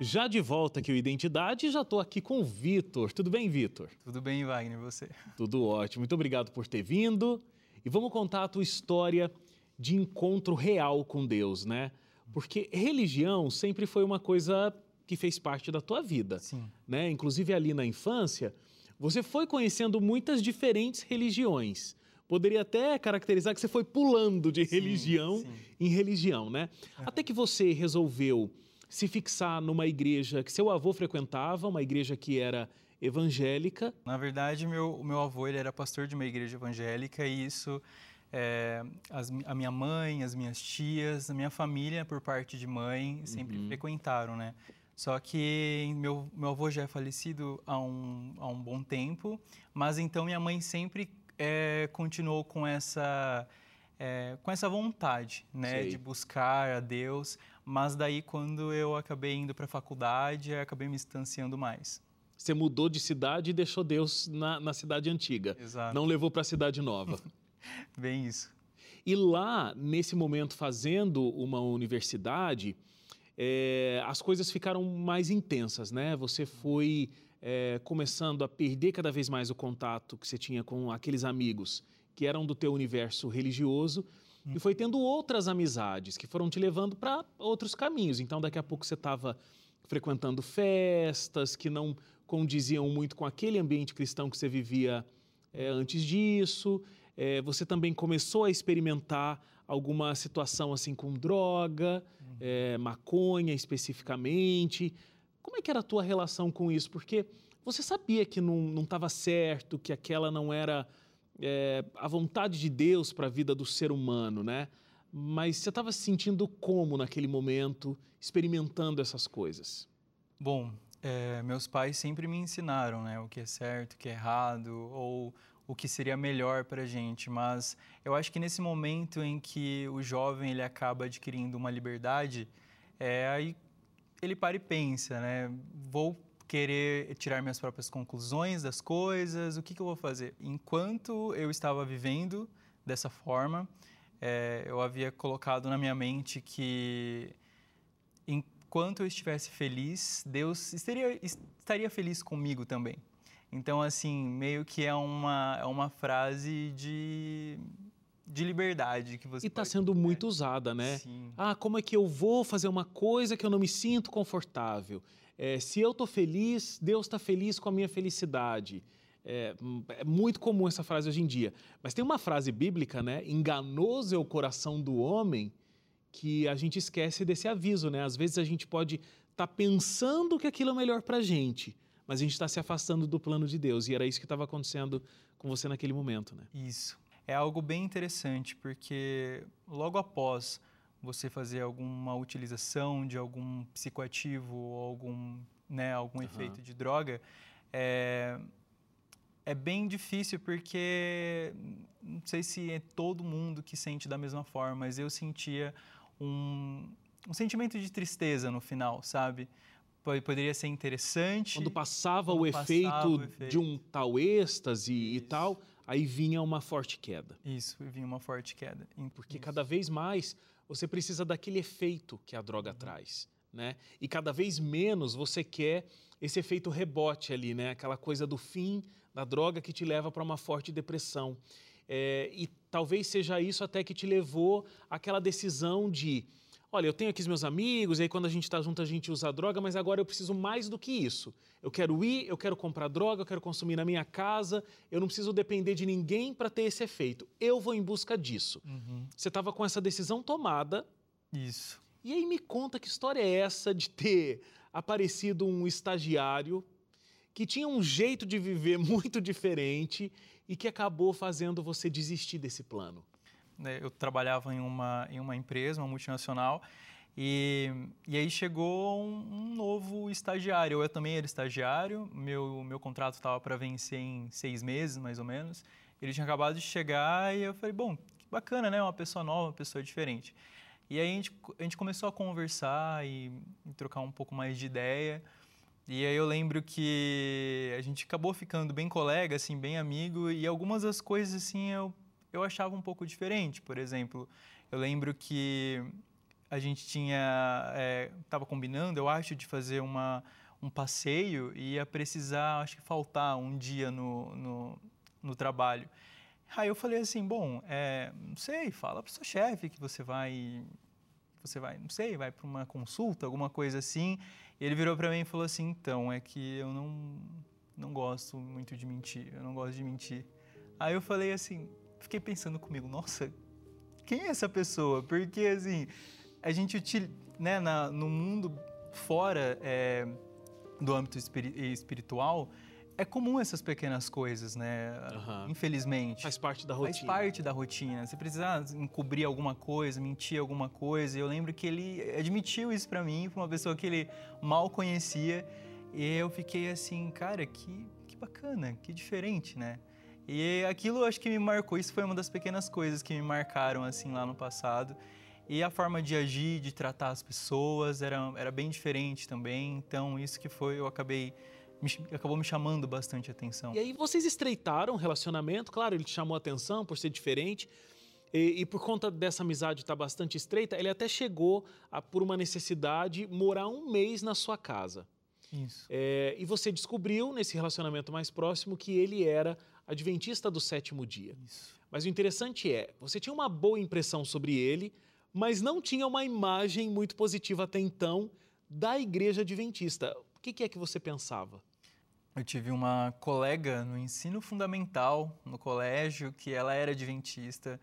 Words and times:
Já 0.00 0.28
de 0.28 0.40
volta 0.40 0.78
aqui 0.78 0.92
o 0.92 0.96
Identidade, 0.96 1.70
já 1.70 1.80
estou 1.80 1.98
aqui 1.98 2.20
com 2.20 2.38
o 2.38 2.44
Vitor. 2.44 3.12
Tudo 3.12 3.30
bem, 3.30 3.48
Vitor? 3.48 3.88
Tudo 4.04 4.20
bem, 4.20 4.44
Wagner, 4.44 4.78
você? 4.78 5.08
Tudo 5.36 5.64
ótimo. 5.64 6.02
Muito 6.02 6.14
obrigado 6.14 6.52
por 6.52 6.68
ter 6.68 6.82
vindo. 6.82 7.42
E 7.84 7.90
vamos 7.90 8.12
contar 8.12 8.44
a 8.44 8.48
tua 8.48 8.62
história 8.62 9.30
de 9.76 9.96
encontro 9.96 10.54
real 10.54 11.04
com 11.04 11.26
Deus, 11.26 11.64
né? 11.64 11.90
Porque 12.32 12.68
religião 12.72 13.50
sempre 13.50 13.86
foi 13.86 14.04
uma 14.04 14.20
coisa 14.20 14.72
que 15.04 15.16
fez 15.16 15.38
parte 15.38 15.72
da 15.72 15.80
tua 15.80 16.00
vida, 16.00 16.38
Sim. 16.38 16.70
né? 16.86 17.10
Inclusive 17.10 17.52
ali 17.52 17.74
na 17.74 17.84
infância, 17.84 18.54
você 19.00 19.20
foi 19.22 19.46
conhecendo 19.48 20.00
muitas 20.00 20.40
diferentes 20.40 21.02
religiões. 21.02 21.96
Poderia 22.28 22.60
até 22.60 22.98
caracterizar 22.98 23.54
que 23.54 23.60
você 23.60 23.68
foi 23.68 23.82
pulando 23.82 24.52
de 24.52 24.64
Sim, 24.64 24.74
religião 24.76 25.38
sim. 25.38 25.48
em 25.80 25.88
religião, 25.88 26.50
né? 26.50 26.68
Até 26.98 27.22
que 27.22 27.32
você 27.32 27.72
resolveu 27.72 28.52
se 28.88 29.06
fixar 29.06 29.60
numa 29.60 29.86
igreja 29.86 30.42
que 30.42 30.52
seu 30.52 30.70
avô 30.70 30.92
frequentava, 30.92 31.68
uma 31.68 31.82
igreja 31.82 32.16
que 32.16 32.40
era 32.40 32.68
evangélica. 33.00 33.94
Na 34.04 34.16
verdade, 34.16 34.66
meu, 34.66 35.02
meu 35.04 35.20
avô 35.20 35.46
ele 35.46 35.58
era 35.58 35.72
pastor 35.72 36.06
de 36.06 36.14
uma 36.14 36.24
igreja 36.24 36.56
evangélica 36.56 37.26
e 37.26 37.46
isso, 37.46 37.80
é, 38.32 38.82
as 39.10 39.30
a 39.44 39.54
minha 39.54 39.70
mãe, 39.70 40.22
as 40.22 40.34
minhas 40.34 40.60
tias, 40.60 41.30
a 41.30 41.34
minha 41.34 41.50
família, 41.50 42.04
por 42.04 42.20
parte 42.20 42.58
de 42.58 42.66
mãe, 42.66 43.22
sempre 43.24 43.66
frequentaram, 43.68 44.36
né? 44.36 44.54
Só 44.96 45.16
que 45.20 45.92
meu, 45.94 46.28
meu 46.34 46.50
avô 46.50 46.68
já 46.70 46.82
é 46.82 46.86
falecido 46.88 47.62
há 47.64 47.78
um, 47.78 48.34
há 48.38 48.48
um 48.48 48.60
bom 48.60 48.82
tempo, 48.82 49.40
mas 49.72 49.96
então 49.96 50.24
minha 50.24 50.40
mãe 50.40 50.60
sempre 50.60 51.08
é, 51.38 51.88
continuou 51.92 52.42
com 52.42 52.66
essa, 52.66 53.46
é, 53.98 54.38
com 54.42 54.50
essa 54.50 54.68
vontade, 54.68 55.44
né? 55.52 55.82
Sei. 55.82 55.90
De 55.90 55.98
buscar 55.98 56.70
a 56.70 56.80
Deus, 56.80 57.38
mas 57.64 57.96
daí 57.96 58.22
quando 58.22 58.72
eu 58.72 58.94
acabei 58.94 59.34
indo 59.34 59.54
para 59.54 59.64
a 59.64 59.68
faculdade, 59.68 60.54
acabei 60.54 60.88
me 60.88 60.94
distanciando 60.94 61.58
mais. 61.58 62.00
Você 62.36 62.54
mudou 62.54 62.88
de 62.88 63.00
cidade 63.00 63.50
e 63.50 63.52
deixou 63.52 63.82
Deus 63.82 64.28
na, 64.28 64.60
na 64.60 64.72
cidade 64.72 65.10
antiga. 65.10 65.56
Exato. 65.58 65.92
Não 65.94 66.04
levou 66.04 66.30
para 66.30 66.42
a 66.42 66.44
cidade 66.44 66.80
nova. 66.80 67.18
Bem 67.98 68.26
isso. 68.26 68.56
E 69.04 69.16
lá, 69.16 69.74
nesse 69.74 70.14
momento, 70.14 70.54
fazendo 70.54 71.28
uma 71.30 71.60
universidade, 71.60 72.76
é, 73.36 74.00
as 74.06 74.22
coisas 74.22 74.50
ficaram 74.50 74.84
mais 74.84 75.30
intensas, 75.30 75.90
né? 75.90 76.14
Você 76.14 76.46
foi 76.46 77.10
é, 77.42 77.80
começando 77.82 78.44
a 78.44 78.48
perder 78.48 78.92
cada 78.92 79.10
vez 79.10 79.28
mais 79.28 79.50
o 79.50 79.54
contato 79.54 80.16
que 80.16 80.26
você 80.26 80.38
tinha 80.38 80.62
com 80.62 80.92
aqueles 80.92 81.24
amigos 81.24 81.82
que 82.18 82.26
eram 82.26 82.44
do 82.44 82.52
teu 82.52 82.72
universo 82.72 83.28
religioso 83.28 84.04
e 84.52 84.58
foi 84.58 84.74
tendo 84.74 84.98
outras 84.98 85.46
amizades 85.46 86.16
que 86.16 86.26
foram 86.26 86.50
te 86.50 86.58
levando 86.58 86.96
para 86.96 87.24
outros 87.38 87.76
caminhos. 87.76 88.18
Então, 88.18 88.40
daqui 88.40 88.58
a 88.58 88.62
pouco 88.62 88.84
você 88.84 88.94
estava 88.94 89.38
frequentando 89.84 90.42
festas 90.42 91.54
que 91.54 91.70
não 91.70 91.96
condiziam 92.26 92.88
muito 92.88 93.14
com 93.14 93.24
aquele 93.24 93.56
ambiente 93.56 93.94
cristão 93.94 94.28
que 94.28 94.36
você 94.36 94.48
vivia 94.48 95.06
é, 95.52 95.68
antes 95.68 96.02
disso. 96.02 96.82
É, 97.16 97.40
você 97.40 97.64
também 97.64 97.94
começou 97.94 98.42
a 98.42 98.50
experimentar 98.50 99.40
alguma 99.64 100.12
situação 100.16 100.72
assim 100.72 100.96
com 100.96 101.12
droga, 101.12 102.02
é, 102.40 102.76
maconha 102.78 103.54
especificamente. 103.54 104.92
Como 105.40 105.56
é 105.56 105.62
que 105.62 105.70
era 105.70 105.78
a 105.78 105.84
tua 105.84 106.02
relação 106.02 106.50
com 106.50 106.72
isso? 106.72 106.90
Porque 106.90 107.24
você 107.64 107.80
sabia 107.80 108.26
que 108.26 108.40
não 108.40 108.82
estava 108.82 109.08
certo, 109.08 109.78
que 109.78 109.92
aquela 109.92 110.32
não 110.32 110.52
era 110.52 110.84
é, 111.40 111.84
a 111.96 112.08
vontade 112.08 112.58
de 112.58 112.68
Deus 112.68 113.12
para 113.12 113.26
a 113.26 113.30
vida 113.30 113.54
do 113.54 113.64
ser 113.64 113.92
humano, 113.92 114.42
né? 114.42 114.68
Mas 115.12 115.58
você 115.58 115.68
estava 115.68 115.90
se 115.92 116.00
sentindo 116.00 116.46
como 116.46 116.96
naquele 116.96 117.26
momento, 117.26 117.96
experimentando 118.20 119.00
essas 119.00 119.26
coisas? 119.26 119.88
Bom, 120.38 120.72
é, 121.02 121.42
meus 121.42 121.66
pais 121.66 121.96
sempre 121.96 122.26
me 122.26 122.36
ensinaram, 122.36 123.02
né, 123.02 123.18
o 123.18 123.28
que 123.28 123.40
é 123.40 123.46
certo, 123.46 123.94
o 123.94 123.96
que 123.96 124.08
é 124.08 124.12
errado, 124.12 124.90
ou 124.92 125.34
o 125.66 125.74
que 125.74 125.86
seria 125.86 126.16
melhor 126.16 126.64
para 126.64 126.82
a 126.82 126.86
gente. 126.86 127.30
Mas 127.30 127.76
eu 128.04 128.14
acho 128.14 128.32
que 128.32 128.38
nesse 128.38 128.60
momento 128.60 129.22
em 129.22 129.38
que 129.38 129.88
o 129.88 130.02
jovem 130.02 130.50
ele 130.50 130.62
acaba 130.62 131.04
adquirindo 131.04 131.56
uma 131.56 131.70
liberdade, 131.70 132.48
é 132.98 133.28
aí 133.28 133.56
ele 134.20 134.34
para 134.34 134.56
e 134.56 134.60
pensa, 134.60 135.20
né? 135.20 135.50
Vou 135.74 136.20
querer 136.48 137.14
tirar 137.16 137.42
minhas 137.42 137.60
próprias 137.60 137.90
conclusões 137.90 138.62
das 138.62 138.80
coisas, 138.80 139.58
o 139.58 139.62
que, 139.62 139.74
que 139.74 139.82
eu 139.82 139.86
vou 139.86 139.94
fazer? 139.94 140.34
Enquanto 140.40 141.34
eu 141.34 141.50
estava 141.50 141.84
vivendo 141.84 142.48
dessa 142.84 143.10
forma, 143.10 143.68
é, 144.20 144.64
eu 144.66 144.80
havia 144.80 145.12
colocado 145.12 145.68
na 145.68 145.76
minha 145.76 145.94
mente 145.94 146.40
que 146.40 147.36
enquanto 148.26 149.00
eu 149.00 149.06
estivesse 149.06 149.50
feliz, 149.50 150.24
Deus 150.26 150.72
estaria, 150.72 151.20
estaria 151.22 151.90
feliz 151.90 152.22
comigo 152.22 152.64
também. 152.64 152.96
Então, 153.52 153.80
assim, 153.80 154.28
meio 154.28 154.64
que 154.64 154.84
é 154.84 154.94
uma, 154.94 155.58
é 155.60 155.64
uma 155.64 155.88
frase 155.88 156.72
de, 156.76 157.58
de 158.26 158.44
liberdade 158.44 159.16
que 159.16 159.26
você 159.26 159.46
E 159.46 159.48
está 159.48 159.64
sendo 159.64 159.94
muito 159.94 160.26
usada, 160.26 160.74
né? 160.74 160.98
Sim. 160.98 161.32
Ah, 161.36 161.54
como 161.54 161.78
é 161.78 161.82
que 161.82 161.96
eu 161.96 162.06
vou 162.06 162.44
fazer 162.44 162.68
uma 162.68 162.84
coisa 162.84 163.36
que 163.36 163.44
eu 163.44 163.50
não 163.50 163.58
me 163.58 163.68
sinto 163.68 164.10
confortável? 164.10 165.02
É, 165.38 165.60
se 165.60 165.80
eu 165.80 165.92
estou 165.92 166.06
feliz, 166.06 166.80
Deus 166.82 167.06
está 167.06 167.18
feliz 167.18 167.60
com 167.60 167.68
a 167.68 167.72
minha 167.72 167.88
felicidade. 167.88 168.82
É, 169.24 169.54
hum, 169.62 169.84
é 169.88 170.04
muito 170.04 170.40
comum 170.40 170.66
essa 170.66 170.82
frase 170.82 171.08
hoje 171.08 171.22
em 171.22 171.26
dia. 171.26 171.54
Mas 171.80 171.94
tem 171.94 172.04
uma 172.04 172.18
frase 172.18 172.50
bíblica, 172.50 173.02
né? 173.02 173.22
Enganoso 173.24 174.14
é 174.14 174.18
o 174.18 174.24
coração 174.24 174.82
do 174.82 174.96
homem, 174.96 175.52
que 176.10 176.48
a 176.48 176.56
gente 176.56 176.78
esquece 176.78 177.24
desse 177.24 177.46
aviso, 177.46 177.88
né? 177.88 178.02
Às 178.02 178.16
vezes 178.16 178.38
a 178.38 178.44
gente 178.44 178.66
pode 178.66 179.00
estar 179.30 179.46
pensando 179.46 180.38
que 180.38 180.46
aquilo 180.46 180.70
é 180.70 180.74
melhor 180.74 181.02
para 181.02 181.18
a 181.18 181.22
gente, 181.22 181.76
mas 182.06 182.18
a 182.18 182.22
gente 182.24 182.32
está 182.32 182.48
se 182.48 182.58
afastando 182.58 183.06
do 183.06 183.20
plano 183.20 183.46
de 183.46 183.58
Deus. 183.58 183.88
E 183.88 183.94
era 183.94 184.04
isso 184.04 184.18
que 184.18 184.24
estava 184.24 184.44
acontecendo 184.44 185.00
com 185.36 185.48
você 185.48 185.68
naquele 185.68 185.92
momento, 185.92 186.34
né? 186.34 186.42
Isso. 186.52 186.98
É 187.26 187.34
algo 187.34 187.62
bem 187.62 187.84
interessante, 187.84 188.56
porque 188.56 189.44
logo 189.68 189.98
após 189.98 190.60
você 191.02 191.30
fazer 191.30 191.60
alguma 191.62 192.14
utilização 192.14 193.06
de 193.06 193.16
algum 193.16 193.64
psicoativo 193.66 194.54
ou 194.54 194.84
algum, 194.84 195.38
né, 195.68 195.92
algum 195.92 196.22
efeito 196.22 196.60
de 196.60 196.74
droga, 196.74 197.20
é, 197.72 198.38
é 199.46 199.54
bem 199.54 199.86
difícil 199.86 200.38
porque 200.40 201.52
não 202.02 202.20
sei 202.24 202.42
se 202.42 202.70
é 202.70 202.80
todo 202.96 203.22
mundo 203.22 203.62
que 203.62 203.76
sente 203.76 204.08
da 204.08 204.18
mesma 204.18 204.42
forma, 204.44 204.74
mas 204.74 204.98
eu 204.98 205.08
sentia 205.08 205.74
um, 206.20 206.88
um 207.28 207.32
sentimento 207.34 207.78
de 207.78 207.90
tristeza 207.92 208.50
no 208.50 208.60
final, 208.60 209.02
sabe? 209.02 209.48
Po- 210.02 210.20
Poderia 210.22 210.54
ser 210.54 210.66
interessante. 210.68 211.54
Quando 211.58 211.70
passava, 211.70 212.32
Quando 212.32 212.40
o, 212.48 212.52
passava 212.52 212.64
efeito 212.64 213.08
o 213.08 213.22
efeito. 213.24 213.50
de 213.50 213.58
um 213.58 213.78
tal 213.92 214.18
êxtase 214.18 214.92
e 214.92 215.16
Isso. 215.16 215.26
tal, 215.26 215.60
aí 215.86 216.04
vinha 216.04 216.40
uma 216.42 216.60
forte 216.60 216.98
queda. 216.98 217.38
Isso, 217.44 217.76
e 217.82 217.88
vinha 217.88 218.06
uma 218.06 218.18
forte 218.20 218.54
queda. 218.56 218.86
Porque 219.14 219.36
isso. 219.36 219.44
cada 219.44 219.62
vez 219.62 219.88
mais 219.88 220.36
você 220.68 220.86
precisa 220.86 221.24
daquele 221.24 221.58
efeito 221.58 222.20
que 222.26 222.36
a 222.36 222.42
droga 222.42 222.74
traz, 222.74 223.28
né? 223.52 223.76
E 224.00 224.06
cada 224.06 224.32
vez 224.32 224.58
menos 224.58 225.14
você 225.14 225.42
quer 225.42 225.86
esse 226.20 226.38
efeito 226.38 226.68
rebote 226.68 227.32
ali, 227.32 227.54
né? 227.54 227.70
Aquela 227.70 227.96
coisa 227.96 228.26
do 228.26 228.36
fim 228.36 228.84
da 229.14 229.24
droga 229.24 229.60
que 229.60 229.72
te 229.72 229.84
leva 229.84 230.12
para 230.12 230.22
uma 230.22 230.36
forte 230.36 230.70
depressão. 230.70 231.36
É, 231.88 232.30
e 232.32 232.46
talvez 232.70 233.06
seja 233.06 233.40
isso 233.40 233.64
até 233.64 233.82
que 233.82 233.94
te 233.94 234.06
levou 234.06 234.66
àquela 234.90 235.20
decisão 235.20 235.90
de 235.90 236.26
olha, 236.70 236.86
eu 236.86 236.92
tenho 236.92 237.10
aqui 237.10 237.20
os 237.20 237.26
meus 237.26 237.44
amigos, 237.44 237.98
e 237.98 238.02
aí 238.02 238.08
quando 238.08 238.26
a 238.26 238.28
gente 238.28 238.44
está 238.44 238.60
junto 238.60 238.82
a 238.82 238.84
gente 238.84 239.10
usa 239.10 239.32
droga, 239.32 239.60
mas 239.60 239.74
agora 239.74 240.00
eu 240.00 240.04
preciso 240.04 240.34
mais 240.34 240.68
do 240.68 240.78
que 240.78 240.92
isso. 240.92 241.34
Eu 241.62 241.70
quero 241.70 242.04
ir, 242.04 242.26
eu 242.28 242.36
quero 242.36 242.56
comprar 242.56 242.88
droga, 242.88 243.22
eu 243.22 243.26
quero 243.26 243.40
consumir 243.40 243.76
na 243.76 243.84
minha 243.84 244.04
casa, 244.04 244.62
eu 244.90 245.00
não 245.00 245.06
preciso 245.06 245.32
depender 245.32 245.74
de 245.74 245.86
ninguém 245.86 246.34
para 246.34 246.50
ter 246.50 246.62
esse 246.62 246.84
efeito. 246.84 247.26
Eu 247.40 247.60
vou 247.60 247.74
em 247.74 247.82
busca 247.82 248.16
disso. 248.16 248.60
Uhum. 248.64 249.06
Você 249.16 249.28
estava 249.28 249.52
com 249.52 249.64
essa 249.64 249.80
decisão 249.80 250.22
tomada, 250.22 250.86
Isso. 251.32 251.80
e 252.04 252.12
aí 252.12 252.26
me 252.26 252.38
conta 252.38 252.78
que 252.78 252.86
história 252.86 253.20
é 253.20 253.30
essa 253.30 253.74
de 253.74 253.88
ter 253.88 254.42
aparecido 254.72 255.46
um 255.46 255.66
estagiário 255.66 256.64
que 257.32 257.46
tinha 257.46 257.68
um 257.68 257.82
jeito 257.82 258.26
de 258.26 258.38
viver 258.38 258.76
muito 258.78 259.20
diferente 259.20 260.12
e 260.48 260.56
que 260.56 260.68
acabou 260.68 261.12
fazendo 261.12 261.62
você 261.62 261.88
desistir 261.88 262.38
desse 262.38 262.62
plano. 262.62 263.04
Né, 263.58 263.78
eu 263.82 263.90
trabalhava 263.90 264.54
em 264.54 264.60
uma, 264.60 265.08
em 265.10 265.20
uma 265.20 265.34
empresa, 265.34 265.80
uma 265.80 265.88
multinacional, 265.88 266.62
e, 267.20 267.72
e 268.06 268.16
aí 268.16 268.30
chegou 268.30 269.02
um, 269.04 269.16
um 269.32 269.54
novo 269.56 270.08
estagiário. 270.08 270.80
Eu 270.80 270.88
também 270.88 271.16
era 271.16 271.26
estagiário, 271.26 272.08
meu, 272.14 272.62
meu 272.62 272.78
contrato 272.78 273.14
estava 273.14 273.40
para 273.40 273.56
vencer 273.56 273.98
em 273.98 274.28
seis 274.30 274.62
meses, 274.62 274.98
mais 274.98 275.18
ou 275.18 275.24
menos. 275.24 275.64
Ele 276.00 276.12
tinha 276.12 276.22
acabado 276.22 276.54
de 276.54 276.60
chegar 276.60 277.36
e 277.36 277.42
eu 277.42 277.54
falei, 277.54 277.72
bom, 277.72 277.96
que 277.96 278.24
bacana, 278.30 278.70
né? 278.70 278.80
Uma 278.80 278.92
pessoa 278.92 279.24
nova, 279.24 279.48
uma 279.48 279.52
pessoa 279.52 279.82
diferente. 279.82 280.32
E 280.88 281.00
aí 281.00 281.10
a 281.10 281.12
gente, 281.12 281.32
a 281.58 281.62
gente 281.64 281.76
começou 281.76 282.08
a 282.08 282.12
conversar 282.12 283.04
e, 283.04 283.32
e 283.66 283.72
trocar 283.72 284.00
um 284.00 284.12
pouco 284.12 284.32
mais 284.32 284.56
de 284.56 284.66
ideia. 284.66 285.20
E 285.88 286.06
aí 286.06 286.14
eu 286.14 286.24
lembro 286.24 286.62
que 286.62 287.74
a 287.76 287.82
gente 287.82 288.04
acabou 288.04 288.32
ficando 288.32 288.72
bem 288.72 288.88
colega, 288.88 289.34
assim, 289.34 289.58
bem 289.58 289.76
amigo, 289.76 290.30
e 290.30 290.46
algumas 290.46 290.82
das 290.82 291.00
coisas, 291.00 291.42
assim, 291.42 291.72
eu, 291.72 291.92
eu 292.32 292.42
achava 292.42 292.74
um 292.74 292.82
pouco 292.82 293.06
diferente. 293.06 293.60
Por 293.62 293.78
exemplo, 293.78 294.28
eu 294.70 294.78
lembro 294.78 295.14
que 295.14 295.82
a 296.50 296.58
gente 296.58 296.86
tinha 296.86 297.72
estava 298.20 298.44
é, 298.44 298.46
combinando, 298.46 298.98
eu 298.98 299.08
acho, 299.08 299.34
de 299.34 299.46
fazer 299.46 299.80
uma 299.80 300.22
um 300.60 300.68
passeio 300.68 301.52
e 301.54 301.74
ia 301.74 301.86
precisar, 301.86 302.60
acho 302.60 302.76
que 302.76 302.82
faltar 302.82 303.38
um 303.38 303.56
dia 303.56 303.90
no, 303.90 304.34
no, 304.34 304.78
no 305.22 305.36
trabalho. 305.36 305.88
Aí 306.56 306.68
eu 306.68 306.74
falei 306.74 306.98
assim, 306.98 307.26
bom, 307.26 307.62
é, 307.68 308.12
não 308.20 308.36
sei, 308.36 308.70
fala 308.70 309.02
para 309.02 309.10
o 309.10 309.12
seu 309.12 309.22
chefe 309.22 309.68
que 309.68 309.78
você 309.78 310.02
vai, 310.02 310.64
você 311.42 311.60
vai, 311.60 311.78
não 311.78 311.88
sei, 311.88 312.16
vai 312.16 312.32
para 312.32 312.46
uma 312.46 312.66
consulta, 312.66 313.26
alguma 313.26 313.48
coisa 313.48 313.78
assim. 313.78 314.18
E 314.58 314.64
ele 314.64 314.74
virou 314.74 314.96
para 314.96 315.10
mim 315.10 315.20
e 315.20 315.24
falou 315.24 315.44
assim, 315.44 315.68
então, 315.68 316.12
é 316.12 316.18
que 316.18 316.56
eu 316.56 316.72
não, 316.72 317.20
não 317.76 317.92
gosto 317.92 318.38
muito 318.38 318.76
de 318.76 318.86
mentir, 318.86 319.32
eu 319.34 319.42
não 319.42 319.54
gosto 319.54 319.76
de 319.76 319.84
mentir. 319.84 320.26
Aí 320.80 320.94
eu 320.94 321.00
falei 321.00 321.32
assim, 321.32 321.68
fiquei 321.98 322.20
pensando 322.20 322.58
comigo, 322.58 322.88
nossa, 322.88 323.32
quem 324.06 324.22
é 324.22 324.28
essa 324.28 324.48
pessoa? 324.48 325.02
Porque, 325.02 325.40
assim, 325.42 325.86
a 326.42 326.50
gente, 326.50 327.10
né, 327.38 327.60
na, 327.60 327.90
no 327.90 328.08
mundo 328.08 328.58
fora 328.92 329.58
é, 329.62 330.06
do 330.80 330.94
âmbito 330.94 331.18
espiritual, 331.18 332.48
é 332.96 333.04
comum 333.04 333.38
essas 333.38 333.62
pequenas 333.62 334.08
coisas, 334.08 334.56
né? 334.56 334.92
Uhum. 335.12 335.50
Infelizmente. 335.50 336.22
Faz 336.22 336.36
parte 336.36 336.66
da 336.66 336.74
rotina. 336.74 337.06
Faz 337.06 337.06
parte 337.06 337.42
da 337.42 337.52
rotina. 337.52 338.04
Você 338.04 338.16
precisa 338.16 338.64
encobrir 338.74 339.24
alguma 339.24 339.54
coisa, 339.54 340.00
mentir 340.00 340.40
alguma 340.40 340.68
coisa. 340.68 341.16
Eu 341.16 341.28
lembro 341.28 341.54
que 341.54 341.64
ele 341.64 342.02
admitiu 342.18 342.72
isso 342.72 342.88
para 342.88 343.04
mim, 343.04 343.30
para 343.30 343.40
uma 343.40 343.48
pessoa 343.48 343.76
que 343.76 343.86
ele 343.86 344.10
mal 344.42 344.68
conhecia. 344.68 345.46
E 345.94 346.16
eu 346.16 346.28
fiquei 346.28 346.70
assim, 346.70 347.08
cara, 347.12 347.46
que, 347.46 347.86
que 348.08 348.16
bacana, 348.16 348.76
que 348.82 348.92
diferente, 348.92 349.56
né? 349.56 349.78
E 350.28 350.62
aquilo 350.66 351.04
acho 351.04 351.18
que 351.18 351.30
me 351.30 351.38
marcou. 351.38 351.78
Isso 351.78 351.92
foi 351.92 352.04
uma 352.04 352.14
das 352.14 352.28
pequenas 352.28 352.68
coisas 352.68 353.02
que 353.02 353.14
me 353.14 353.22
marcaram 353.22 353.82
assim 353.82 354.12
lá 354.12 354.26
no 354.26 354.34
passado. 354.34 354.94
E 355.48 355.62
a 355.62 355.70
forma 355.70 356.02
de 356.02 356.14
agir, 356.14 356.60
de 356.60 356.70
tratar 356.70 357.08
as 357.08 357.22
pessoas 357.22 358.02
era, 358.02 358.32
era 358.36 358.50
bem 358.50 358.68
diferente 358.68 359.26
também. 359.26 359.78
Então, 359.78 360.18
isso 360.18 360.38
que 360.38 360.50
foi, 360.50 360.78
eu 360.78 360.86
acabei 360.86 361.32
me, 361.80 361.90
acabou 362.12 362.36
me 362.36 362.44
chamando 362.44 362.86
bastante 362.86 363.30
atenção. 363.30 363.74
E 363.74 363.78
aí 363.78 363.92
vocês 363.92 364.26
estreitaram 364.26 364.94
o 364.94 364.96
relacionamento, 364.96 365.72
claro, 365.72 365.94
ele 365.94 366.04
te 366.04 366.10
chamou 366.10 366.34
a 366.34 366.38
atenção 366.38 366.84
por 366.84 366.98
ser 366.98 367.08
diferente. 367.08 367.68
E, 368.32 368.60
e 368.60 368.66
por 368.66 368.84
conta 368.84 369.10
dessa 369.10 369.42
amizade 369.42 369.80
estar 369.80 369.94
tá 369.94 369.96
bastante 369.96 370.36
estreita, 370.36 370.76
ele 370.76 370.90
até 370.90 371.08
chegou, 371.08 371.64
a, 371.90 372.02
por 372.02 372.22
uma 372.22 372.36
necessidade, 372.36 373.26
morar 373.26 373.68
um 373.68 373.90
mês 373.90 374.22
na 374.22 374.34
sua 374.34 374.58
casa. 374.58 375.06
Isso. 375.50 375.86
É, 375.88 376.36
e 376.38 376.44
você 376.44 376.70
descobriu, 376.70 377.32
nesse 377.32 377.54
relacionamento 377.54 378.12
mais 378.12 378.30
próximo, 378.30 378.76
que 378.76 378.98
ele 378.98 379.24
era 379.24 379.56
adventista 379.88 380.50
do 380.50 380.60
sétimo 380.60 381.04
dia. 381.04 381.34
Isso. 381.44 381.74
Mas 381.90 382.04
o 382.04 382.08
interessante 382.08 382.72
é, 382.72 382.94
você 383.00 383.18
tinha 383.18 383.32
uma 383.32 383.48
boa 383.48 383.80
impressão 383.80 384.24
sobre 384.24 384.54
ele, 384.54 384.92
mas 385.32 385.62
não 385.62 385.80
tinha 385.80 386.06
uma 386.06 386.24
imagem 386.24 386.90
muito 386.90 387.16
positiva 387.16 387.64
até 387.64 387.80
então 387.80 388.30
da 388.68 388.98
igreja 388.98 389.40
adventista. 389.40 390.14
O 390.36 390.40
que, 390.40 390.52
que 390.52 390.62
é 390.62 390.68
que 390.68 390.78
você 390.78 391.00
pensava? 391.00 391.62
Eu 392.36 392.44
tive 392.44 392.70
uma 392.70 393.12
colega 393.18 393.84
no 393.84 393.98
ensino 393.98 394.40
fundamental, 394.40 395.40
no 395.44 395.58
colégio, 395.58 396.32
que 396.32 396.52
ela 396.52 396.72
era 396.74 396.92
adventista. 396.92 397.80